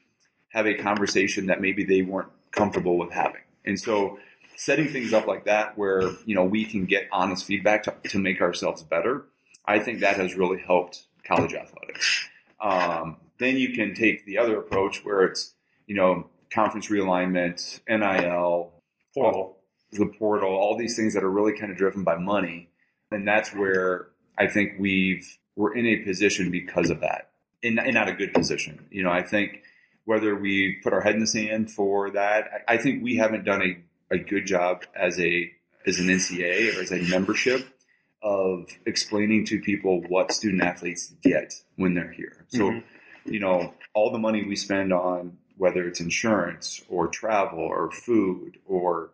have 0.49 0.65
a 0.65 0.73
conversation 0.75 1.47
that 1.47 1.61
maybe 1.61 1.83
they 1.83 2.01
weren't 2.01 2.29
comfortable 2.51 2.97
with 2.97 3.11
having. 3.11 3.41
And 3.65 3.79
so 3.79 4.19
setting 4.55 4.87
things 4.87 5.13
up 5.13 5.27
like 5.27 5.45
that 5.45 5.77
where, 5.77 6.11
you 6.25 6.35
know, 6.35 6.43
we 6.43 6.65
can 6.65 6.85
get 6.85 7.07
honest 7.11 7.45
feedback 7.45 7.83
to, 7.83 7.93
to 8.09 8.19
make 8.19 8.41
ourselves 8.41 8.83
better, 8.83 9.25
I 9.65 9.79
think 9.79 10.01
that 10.01 10.17
has 10.17 10.35
really 10.35 10.59
helped 10.59 11.03
college 11.23 11.53
athletics. 11.53 12.27
Um, 12.59 13.17
then 13.39 13.57
you 13.57 13.73
can 13.73 13.95
take 13.95 14.25
the 14.25 14.37
other 14.37 14.57
approach 14.57 15.03
where 15.03 15.23
it's, 15.23 15.53
you 15.87 15.95
know, 15.95 16.27
conference 16.53 16.87
realignment, 16.87 17.79
NIL, 17.87 18.71
portal, 19.13 19.57
the 19.91 20.05
portal, 20.05 20.49
all 20.49 20.77
these 20.77 20.95
things 20.95 21.13
that 21.13 21.23
are 21.23 21.29
really 21.29 21.57
kind 21.57 21.71
of 21.71 21.77
driven 21.77 22.03
by 22.03 22.17
money. 22.17 22.69
And 23.11 23.27
that's 23.27 23.53
where 23.53 24.07
I 24.37 24.47
think 24.47 24.73
we've, 24.79 25.37
we're 25.55 25.75
in 25.75 25.85
a 25.85 25.97
position 25.97 26.51
because 26.51 26.89
of 26.89 27.01
that 27.01 27.29
and, 27.63 27.79
and 27.79 27.93
not 27.93 28.09
a 28.09 28.13
good 28.13 28.33
position. 28.33 28.87
You 28.91 29.03
know, 29.03 29.11
I 29.11 29.21
think 29.21 29.61
whether 30.05 30.35
we 30.35 30.79
put 30.83 30.93
our 30.93 31.01
head 31.01 31.15
in 31.15 31.21
the 31.21 31.27
sand 31.27 31.71
for 31.71 32.11
that, 32.11 32.49
I, 32.67 32.73
I 32.73 32.77
think 32.77 33.03
we 33.03 33.17
haven't 33.17 33.45
done 33.45 33.61
a, 33.61 34.15
a 34.15 34.17
good 34.17 34.45
job 34.45 34.83
as 34.95 35.19
a, 35.19 35.51
as 35.85 35.99
an 35.99 36.07
NCAA 36.07 36.77
or 36.77 36.81
as 36.81 36.91
a 36.91 37.01
membership 37.09 37.67
of 38.21 38.67
explaining 38.85 39.45
to 39.45 39.59
people 39.59 40.01
what 40.07 40.31
student 40.31 40.63
athletes 40.63 41.13
get 41.21 41.53
when 41.75 41.93
they're 41.93 42.11
here. 42.11 42.45
So, 42.47 42.71
mm-hmm. 42.71 43.33
you 43.33 43.39
know, 43.39 43.73
all 43.93 44.11
the 44.11 44.17
money 44.17 44.45
we 44.45 44.55
spend 44.55 44.93
on 44.93 45.37
whether 45.63 45.87
it's 45.87 46.01
insurance 46.01 46.83
or 46.89 47.07
travel 47.07 47.59
or 47.59 47.89
food 47.89 48.57
or 48.65 49.11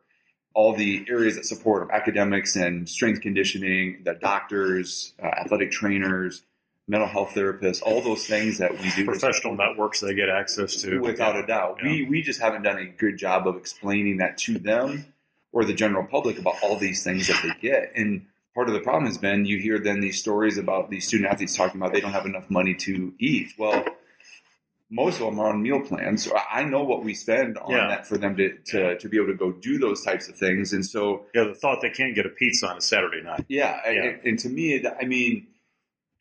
all 0.55 0.73
the 0.73 1.05
areas 1.07 1.35
that 1.35 1.45
support 1.45 1.87
academics 1.91 2.55
and 2.55 2.89
strength 2.89 3.21
conditioning, 3.21 4.01
the 4.03 4.15
doctors, 4.15 5.13
uh, 5.21 5.27
athletic 5.27 5.69
trainers, 5.69 6.41
mental 6.87 7.07
health 7.07 7.33
therapists, 7.35 7.83
all 7.83 8.01
those 8.01 8.25
things 8.25 8.57
that 8.57 8.71
we 8.71 8.89
do. 8.95 9.05
Professional 9.05 9.55
networks 9.55 9.99
they 9.99 10.15
get 10.15 10.27
access 10.27 10.81
to. 10.81 10.97
Without 11.01 11.35
yeah. 11.35 11.43
a 11.43 11.45
doubt. 11.45 11.77
Yeah. 11.83 11.91
We, 11.91 12.05
we 12.05 12.21
just 12.23 12.41
haven't 12.41 12.63
done 12.63 12.79
a 12.79 12.85
good 12.85 13.19
job 13.19 13.47
of 13.47 13.55
explaining 13.55 14.17
that 14.17 14.39
to 14.39 14.57
them 14.57 15.05
or 15.51 15.65
the 15.65 15.75
general 15.75 16.03
public 16.03 16.39
about 16.39 16.55
all 16.63 16.77
these 16.77 17.03
things 17.03 17.27
that 17.27 17.39
they 17.43 17.53
get. 17.61 17.91
And 17.95 18.25
part 18.55 18.69
of 18.69 18.73
the 18.73 18.79
problem 18.79 19.05
has 19.05 19.19
been 19.19 19.45
you 19.45 19.59
hear 19.59 19.77
then 19.77 19.99
these 19.99 20.17
stories 20.17 20.57
about 20.57 20.89
these 20.89 21.07
student 21.07 21.29
athletes 21.31 21.55
talking 21.55 21.79
about 21.79 21.93
they 21.93 22.01
don't 22.01 22.11
have 22.13 22.25
enough 22.25 22.49
money 22.49 22.73
to 22.73 23.13
eat. 23.19 23.53
Well, 23.55 23.85
most 24.89 25.21
of 25.21 25.27
them 25.27 25.39
are 25.39 25.49
on 25.49 25.61
meal 25.61 25.81
plans. 25.81 26.25
So 26.25 26.35
I 26.35 26.63
know 26.63 26.83
what 26.83 27.03
we 27.03 27.13
spend 27.13 27.57
on 27.57 27.71
yeah. 27.71 27.87
that 27.89 28.07
for 28.07 28.17
them 28.17 28.35
to, 28.37 28.57
to, 28.67 28.97
to, 28.97 29.09
be 29.09 29.17
able 29.17 29.27
to 29.27 29.35
go 29.35 29.51
do 29.51 29.77
those 29.77 30.03
types 30.03 30.29
of 30.29 30.35
things. 30.35 30.73
And 30.73 30.85
so, 30.85 31.25
yeah, 31.33 31.43
the 31.43 31.53
thought 31.53 31.81
they 31.81 31.91
can't 31.91 32.15
get 32.15 32.25
a 32.25 32.29
pizza 32.29 32.67
on 32.67 32.77
a 32.77 32.81
Saturday 32.81 33.21
night. 33.21 33.45
Yeah. 33.47 33.79
yeah. 33.85 33.91
And, 33.91 34.19
and, 34.25 34.39
to 34.39 34.49
me, 34.49 34.83
I 34.99 35.05
mean, 35.05 35.47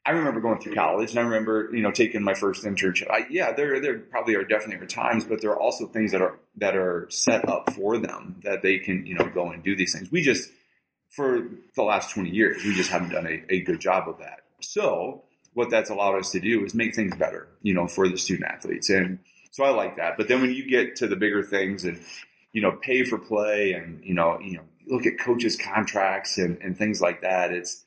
I 0.04 0.10
remember 0.10 0.40
going 0.40 0.60
through 0.60 0.74
college 0.74 1.10
and 1.10 1.18
I 1.18 1.22
remember, 1.22 1.70
you 1.72 1.82
know, 1.82 1.90
taking 1.92 2.22
my 2.22 2.34
first 2.34 2.64
internship. 2.64 3.10
I, 3.10 3.26
yeah, 3.30 3.52
there, 3.52 3.80
there 3.80 3.98
probably 3.98 4.34
are 4.34 4.44
definitely 4.44 4.84
are 4.84 4.86
times, 4.86 5.24
but 5.24 5.40
there 5.40 5.50
are 5.50 5.60
also 5.60 5.86
things 5.86 6.12
that 6.12 6.20
are, 6.20 6.38
that 6.56 6.76
are 6.76 7.06
set 7.10 7.48
up 7.48 7.72
for 7.72 7.96
them 7.96 8.40
that 8.44 8.62
they 8.62 8.78
can, 8.78 9.06
you 9.06 9.14
know, 9.14 9.28
go 9.28 9.50
and 9.50 9.62
do 9.62 9.76
these 9.76 9.94
things. 9.94 10.10
We 10.10 10.22
just, 10.22 10.50
for 11.10 11.48
the 11.74 11.82
last 11.82 12.12
20 12.14 12.30
years. 12.30 12.64
We 12.64 12.74
just 12.74 12.90
haven't 12.90 13.10
done 13.10 13.26
a, 13.26 13.52
a 13.52 13.60
good 13.62 13.80
job 13.80 14.08
of 14.08 14.18
that. 14.18 14.40
So 14.60 15.24
what 15.54 15.70
that's 15.70 15.90
allowed 15.90 16.18
us 16.18 16.30
to 16.30 16.40
do 16.40 16.64
is 16.64 16.74
make 16.74 16.94
things 16.94 17.16
better, 17.16 17.48
you 17.62 17.74
know, 17.74 17.86
for 17.86 18.08
the 18.08 18.18
student 18.18 18.50
athletes. 18.50 18.90
And 18.90 19.18
so 19.50 19.64
I 19.64 19.70
like 19.70 19.96
that. 19.96 20.16
But 20.16 20.28
then 20.28 20.40
when 20.40 20.52
you 20.52 20.68
get 20.68 20.96
to 20.96 21.06
the 21.06 21.16
bigger 21.16 21.42
things 21.42 21.84
and, 21.84 22.00
you 22.52 22.62
know, 22.62 22.72
pay 22.72 23.04
for 23.04 23.18
play 23.18 23.72
and, 23.72 24.04
you 24.04 24.14
know, 24.14 24.38
you 24.40 24.58
know, 24.58 24.64
look 24.86 25.06
at 25.06 25.18
coaches 25.18 25.56
contracts 25.56 26.38
and, 26.38 26.58
and 26.62 26.76
things 26.76 27.00
like 27.00 27.22
that, 27.22 27.52
it's, 27.52 27.84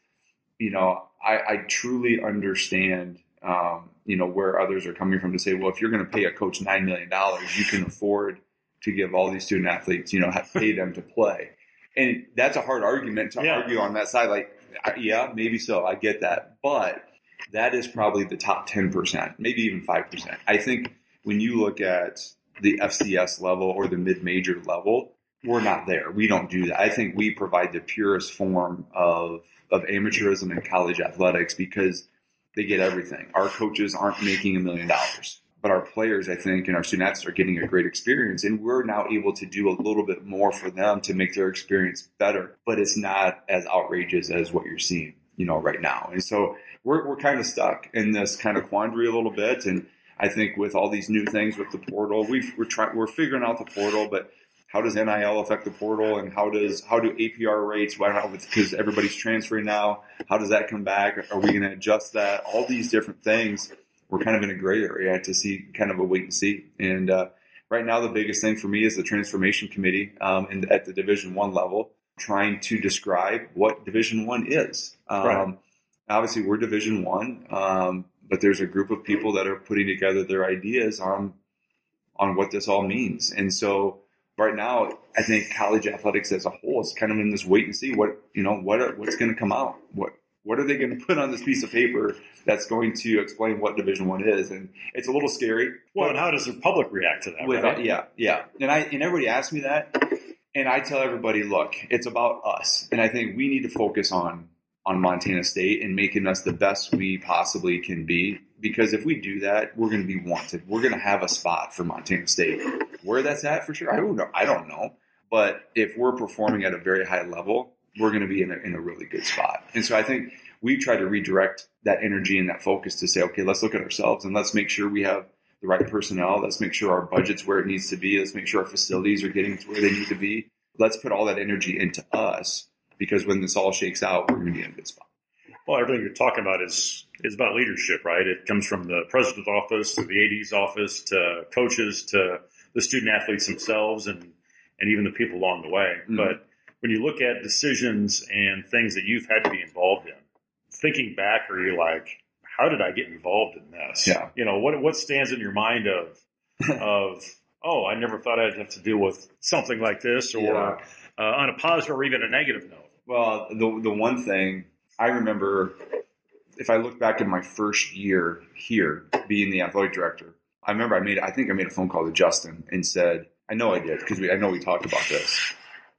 you 0.60 0.70
know, 0.70 1.04
I, 1.26 1.38
I 1.38 1.58
truly 1.68 2.22
understand, 2.22 3.20
um, 3.42 3.90
you 4.06 4.18
know, 4.18 4.28
where 4.28 4.60
others 4.60 4.86
are 4.86 4.94
coming 4.94 5.20
from 5.20 5.34
to 5.34 5.40
say, 5.40 5.54
well, 5.54 5.70
if 5.70 5.82
you're 5.82 5.92
going 5.92 6.06
to 6.06 6.12
pay 6.12 6.26
a 6.26 6.32
coach 6.32 6.60
$9 6.60 6.84
million, 6.84 7.10
you 7.56 7.66
can 7.66 7.84
afford 7.86 8.40
to 8.84 8.92
give 8.92 9.14
all 9.14 9.32
these 9.32 9.46
student 9.46 9.68
athletes, 9.68 10.12
you 10.12 10.20
know, 10.20 10.32
have 10.32 10.52
pay 10.54 10.74
them 10.74 10.94
to 10.94 11.02
play. 11.02 11.52
And 11.96 12.26
that's 12.36 12.58
a 12.58 12.62
hard 12.62 12.84
argument 12.84 13.34
to 13.34 13.44
yeah. 13.44 13.58
argue 13.58 13.80
on 13.80 13.94
that 13.94 14.08
side. 14.08 14.30
Like, 14.30 14.52
yeah, 14.98 15.32
maybe 15.34 15.60
so. 15.60 15.86
I 15.86 15.96
get 15.96 16.22
that. 16.22 16.58
But 16.64 17.04
that 17.54 17.74
is 17.74 17.88
probably 17.88 18.24
the 18.24 18.38
top 18.38 18.70
10%, 18.70 19.36
maybe 19.38 19.62
even 19.64 19.86
5%. 19.86 20.38
I 20.48 20.58
think 20.58 20.96
when 21.24 21.40
you 21.40 21.60
look 21.60 21.82
at 21.82 22.20
the 22.62 22.80
FCS 22.80 23.42
level 23.42 23.70
or 23.70 23.88
the 23.88 23.98
mid 23.98 24.24
major 24.24 24.62
level, 24.66 25.14
we're 25.44 25.62
not 25.62 25.88
there. 25.88 26.12
We 26.12 26.28
don't 26.28 26.50
do 26.50 26.68
that. 26.68 26.80
I 26.80 26.90
think 26.90 27.16
we 27.16 27.32
provide 27.32 27.74
the 27.74 27.80
purest 27.80 28.34
form 28.34 28.86
of, 28.94 29.42
of 29.72 29.84
amateurism 29.84 30.52
in 30.52 30.62
college 30.62 31.00
athletics 31.00 31.54
because 31.54 32.08
they 32.56 32.66
get 32.66 32.80
everything. 32.80 33.32
Our 33.34 33.48
coaches 33.48 33.96
aren't 33.96 34.24
making 34.24 34.56
a 34.56 34.60
million 34.60 34.88
dollars 34.88 35.42
but 35.62 35.72
our 35.72 35.82
players, 35.82 36.28
I 36.28 36.36
think, 36.36 36.68
and 36.68 36.76
our 36.76 36.84
student 36.84 37.10
athletes 37.10 37.28
are 37.28 37.32
getting 37.32 37.60
a 37.60 37.68
great 37.68 37.86
experience. 37.86 38.44
And 38.44 38.62
we're 38.62 38.84
now 38.84 39.08
able 39.12 39.34
to 39.34 39.46
do 39.46 39.70
a 39.70 39.78
little 39.80 40.06
bit 40.06 40.26
more 40.26 40.52
for 40.52 40.72
them 40.72 41.02
to 41.02 41.14
make 41.14 41.36
their 41.36 41.50
experience 41.50 42.10
better, 42.18 42.58
but 42.66 42.80
it's 42.80 42.98
not 42.98 43.44
as 43.48 43.66
outrageous 43.68 44.32
as 44.32 44.52
what 44.52 44.66
you're 44.66 44.80
seeing, 44.80 45.14
you 45.36 45.46
know, 45.46 45.58
right 45.58 45.82
now. 45.82 46.10
And 46.12 46.24
so 46.24 46.58
we're, 46.84 47.08
we're 47.08 47.18
kind 47.18 47.40
of 47.40 47.46
stuck 47.46 47.90
in 47.94 48.12
this 48.12 48.36
kind 48.36 48.58
of 48.58 48.70
quandary 48.70 49.08
a 49.08 49.12
little 49.14 49.32
bit. 49.32 49.66
And 49.66 49.88
I 50.20 50.28
think 50.30 50.58
with 50.58 50.76
all 50.76 50.90
these 50.90 51.10
new 51.10 51.26
things 51.26 51.58
with 51.58 51.72
the 51.72 51.78
portal, 51.78 52.26
we 52.26 52.52
are 52.60 52.66
trying, 52.66 52.96
we're 52.96 53.08
figuring 53.08 53.44
out 53.44 53.58
the 53.58 53.72
portal, 53.72 54.08
but 54.10 54.32
how 54.68 54.82
does 54.82 54.96
NIL 54.96 55.40
affect 55.40 55.66
the 55.66 55.72
portal 55.72 56.18
and 56.18 56.32
how 56.32 56.50
does, 56.50 56.82
how 56.82 57.00
do 57.00 57.14
APR 57.14 57.68
rates, 57.68 58.00
why 58.00 58.10
not, 58.14 58.32
because 58.32 58.74
everybody's 58.74 59.16
transferring 59.16 59.66
now, 59.66 60.04
how 60.30 60.38
does 60.38 60.50
that 60.50 60.70
come 60.70 60.84
back? 60.84 61.18
Are 61.32 61.40
we 61.40 61.50
going 61.50 61.62
to 61.62 61.72
adjust 61.72 62.14
that? 62.14 62.44
All 62.46 62.66
these 62.66 62.90
different 62.90 63.22
things 63.22 63.74
we're 64.12 64.20
kind 64.20 64.36
of 64.36 64.44
in 64.44 64.52
a 64.52 64.56
gray 64.56 64.84
area 64.84 65.20
to 65.22 65.34
see 65.34 65.66
kind 65.74 65.90
of 65.90 65.98
a 65.98 66.04
wait 66.04 66.24
and 66.24 66.34
see. 66.34 66.66
And 66.78 67.10
uh, 67.10 67.30
right 67.70 67.84
now, 67.84 68.02
the 68.02 68.10
biggest 68.10 68.42
thing 68.42 68.58
for 68.58 68.68
me 68.68 68.84
is 68.84 68.98
the 68.98 69.04
transformation 69.04 69.70
committee 69.70 70.12
um, 70.20 70.48
in, 70.52 70.70
at 70.72 70.86
the 70.86 70.94
Division 70.94 71.34
One 71.34 71.54
level, 71.54 71.92
trying 72.22 72.60
to 72.62 72.80
describe 72.80 73.42
what 73.54 73.84
Division 73.86 74.26
One 74.26 74.46
is. 74.48 74.96
Um, 75.08 75.26
right. 75.26 75.58
obviously 76.10 76.44
we're 76.44 76.58
Division 76.58 77.04
One, 77.04 77.48
um, 77.50 78.06
but 78.30 78.42
there's 78.42 78.62
a 78.62 78.68
group 78.68 78.92
of 78.92 79.04
people 79.04 79.34
that 79.34 79.48
are 79.48 79.58
putting 79.58 79.88
together 79.88 80.24
their 80.24 80.46
ideas 80.46 81.00
on 81.00 81.34
on 82.16 82.36
what 82.36 82.52
this 82.52 82.68
all 82.68 82.84
means. 82.84 83.32
And 83.32 83.52
so 83.52 84.02
right 84.38 84.56
now, 84.56 84.92
I 85.18 85.24
think 85.24 85.54
college 85.56 85.88
athletics 85.88 86.32
as 86.32 86.46
a 86.46 86.52
whole 86.52 86.82
is 86.82 86.94
kind 86.98 87.12
of 87.12 87.18
in 87.18 87.32
this 87.32 87.46
wait 87.46 87.66
and 87.66 87.76
see 87.76 87.96
what 87.96 88.22
you 88.34 88.44
know 88.44 88.56
what 88.56 88.80
are, 88.82 88.96
what's 88.96 89.16
going 89.16 89.34
to 89.34 89.40
come 89.40 89.52
out. 89.52 89.76
What 89.94 90.14
what 90.44 90.60
are 90.60 90.66
they 90.66 90.78
going 90.78 90.98
to 90.98 91.06
put 91.06 91.18
on 91.18 91.32
this 91.32 91.44
piece 91.44 91.64
of 91.64 91.72
paper 91.72 92.16
that's 92.46 92.66
going 92.66 92.94
to 92.94 93.22
explain 93.22 93.60
what 93.60 93.78
Division 93.78 94.08
One 94.08 94.28
is? 94.28 94.50
And 94.52 94.70
it's 94.94 95.08
a 95.08 95.12
little 95.12 95.30
scary. 95.30 95.72
Well, 95.94 96.10
and 96.10 96.18
how 96.18 96.32
does 96.32 96.46
the 96.46 96.54
public 96.54 96.88
react 96.92 97.24
to 97.24 97.32
that? 97.32 97.48
With, 97.48 97.64
right? 97.64 97.84
Yeah, 97.84 98.06
yeah. 98.18 98.46
And 98.60 98.72
I 98.72 98.80
and 98.80 99.04
everybody 99.04 99.28
asks 99.28 99.54
me 99.54 99.62
that, 99.62 99.96
and 100.54 100.68
I 100.68 100.80
tell 100.82 101.00
everybody, 101.00 101.44
look, 101.44 101.76
it's 101.90 102.06
about 102.06 102.42
us, 102.46 102.88
and 102.92 103.02
I 103.02 103.08
think 103.08 103.38
we 103.38 103.48
need 103.48 103.64
to 103.64 103.70
focus 103.70 104.12
on 104.12 104.50
on 104.86 105.00
Montana 105.00 105.44
State 105.44 105.84
and 105.84 105.96
making 105.96 106.26
us 106.26 106.42
the 106.42 106.54
best 106.54 106.94
we 106.94 107.20
possibly 107.20 107.80
can 107.80 108.06
be. 108.06 108.40
Because 108.60 108.94
if 108.94 109.06
we 109.06 109.20
do 109.20 109.40
that, 109.42 109.78
we're 109.78 109.90
going 109.90 110.02
to 110.02 110.08
be 110.08 110.20
wanted. 110.20 110.68
We're 110.68 110.82
going 110.82 110.94
to 110.94 111.00
have 111.00 111.24
a 111.24 111.28
spot 111.28 111.74
for 111.74 111.84
Montana 111.84 112.28
State. 112.28 112.62
Where 113.04 113.22
that's 113.22 113.44
at 113.44 113.66
for 113.66 113.74
sure, 113.74 113.94
I 113.94 113.98
don't 113.98 114.16
know. 114.16 114.28
I 114.34 114.46
don't 114.46 114.68
know. 114.68 114.94
But 115.30 115.70
if 115.76 115.98
we're 115.98 116.14
performing 116.14 116.64
at 116.64 116.74
a 116.74 116.78
very 116.78 117.06
high 117.06 117.24
level, 117.24 117.74
we're 118.00 118.10
going 118.10 118.22
to 118.22 118.28
be 118.28 118.42
in 118.42 118.52
a, 118.52 118.56
in 118.56 118.76
a 118.76 118.82
really 118.82 119.06
good 119.06 119.26
spot. 119.26 119.64
And 119.74 119.86
so 119.86 119.96
I 119.96 120.04
think 120.04 120.34
we 120.62 120.78
try 120.78 120.96
to 120.96 121.08
redirect 121.08 121.68
that 121.84 122.00
energy 122.04 122.38
and 122.38 122.50
that 122.50 122.62
focus 122.62 123.00
to 123.00 123.08
say, 123.08 123.22
okay, 123.22 123.44
let's 123.44 123.64
look 123.64 123.74
at 123.74 123.82
ourselves 123.82 124.26
and 124.26 124.36
let's 124.36 124.54
make 124.54 124.70
sure 124.70 124.88
we 124.90 125.04
have 125.04 125.26
the 125.62 125.68
right 125.68 125.88
personnel. 125.88 126.40
Let's 126.42 126.60
make 126.60 126.74
sure 126.74 126.92
our 126.92 127.04
budget's 127.04 127.46
where 127.46 127.60
it 127.60 127.68
needs 127.68 127.90
to 127.90 127.98
be. 127.98 128.20
Let's 128.20 128.34
make 128.34 128.48
sure 128.48 128.62
our 128.62 128.68
facilities 128.68 129.24
are 129.24 129.30
getting 129.30 129.58
to 129.58 129.68
where 129.68 129.82
they 129.82 129.92
need 129.92 130.08
to 130.08 130.16
be. 130.16 130.50
Let's 130.78 130.98
put 130.98 131.12
all 131.12 131.26
that 131.26 131.38
energy 131.38 131.80
into 131.80 132.04
us 132.12 132.68
because 132.98 133.26
when 133.26 133.42
this 133.42 133.56
all 133.56 133.72
shakes 133.72 134.04
out, 134.04 134.30
we're 134.30 134.38
going 134.38 134.48
to 134.48 134.54
be 134.54 134.64
in 134.64 134.72
a 134.72 134.76
good 134.76 134.88
spot. 134.88 135.08
Well, 135.68 135.80
everything 135.80 136.02
you're 136.04 136.14
talking 136.14 136.42
about 136.42 136.62
is 136.62 137.06
is 137.24 137.36
about 137.36 137.56
leadership, 137.56 138.04
right? 138.04 138.26
It 138.26 138.48
comes 138.48 138.66
from 138.66 138.86
the 138.86 139.04
president's 139.10 139.48
office 139.48 139.94
to 139.96 140.04
the 140.04 140.42
AD's 140.42 140.54
office 140.54 141.04
to 141.04 141.44
coaches 141.54 142.06
to 142.08 142.40
the 142.74 142.82
student 142.82 143.12
athletes 143.12 143.48
themselves 143.48 144.08
and 144.08 144.34
and 144.80 144.90
even 144.90 145.04
the 145.04 145.12
people 145.12 145.38
along 145.38 145.62
the 145.62 145.70
way. 145.70 145.98
Mm-hmm. 146.04 146.18
But 146.18 146.48
when 146.80 146.92
you 146.92 147.04
look 147.04 147.22
at 147.22 147.44
decisions 147.44 148.26
and 148.34 148.66
things 148.66 148.96
that 148.96 149.04
you've 149.06 149.28
had 149.28 149.44
to 149.44 149.52
be 149.52 149.62
involved 149.62 150.08
in, 150.08 150.16
thinking 150.72 151.14
back, 151.16 151.50
are 151.52 151.64
you 151.64 151.78
like, 151.78 152.08
how 152.58 152.70
did 152.70 152.82
I 152.82 152.92
get 152.92 153.08
involved 153.08 153.58
in 153.58 153.72
this? 153.72 154.08
Yeah. 154.08 154.30
You 154.36 154.46
know, 154.46 154.60
what 154.60 154.80
what 154.82 154.96
stands 154.96 155.32
in 155.32 155.40
your 155.40 155.52
mind 155.52 155.88
of 155.88 156.20
of 156.82 157.24
oh, 157.64 157.86
I 157.86 157.96
never 157.96 158.20
thought 158.20 158.40
I'd 158.40 158.58
have 158.58 158.70
to 158.70 158.82
deal 158.82 158.98
with 158.98 159.28
something 159.40 159.80
like 159.80 160.02
this, 160.02 160.36
or 160.36 160.42
yeah. 160.42 160.78
uh, 161.18 161.24
on 161.24 161.50
a 161.50 161.54
positive 161.54 161.96
or 161.96 162.04
even 162.04 162.24
a 162.24 162.30
negative 162.30 162.70
note. 162.70 162.90
Well, 163.06 163.48
the 163.50 163.80
the 163.82 163.92
one 163.92 164.24
thing 164.24 164.66
I 165.00 165.08
remember, 165.08 165.74
if 166.58 166.70
I 166.70 166.78
look 166.78 167.00
back 167.00 167.22
at 167.22 167.28
my 167.28 167.42
first 167.42 167.96
year 167.96 168.42
here 168.56 169.06
being 169.28 169.52
the 169.52 169.62
athletic 169.62 169.94
director, 169.94 170.36
I 170.64 170.72
remember 170.72 170.96
I 170.96 171.00
made 171.00 171.20
I 171.20 171.32
think 171.32 171.50
I 171.50 171.54
made 171.54 171.68
a 171.68 171.72
phone 171.72 171.90
call 171.90 172.06
to 172.06 172.12
Justin 172.12 172.64
and 172.72 172.86
said 172.86 173.28
I 173.50 173.56
know 173.56 173.74
I 173.74 173.80
did 173.80 174.00
because 174.00 174.20
we 174.20 174.32
I 174.32 174.36
know 174.36 174.50
we 174.50 174.60
talked 174.60 174.86
about 174.86 175.04
this. 175.10 175.54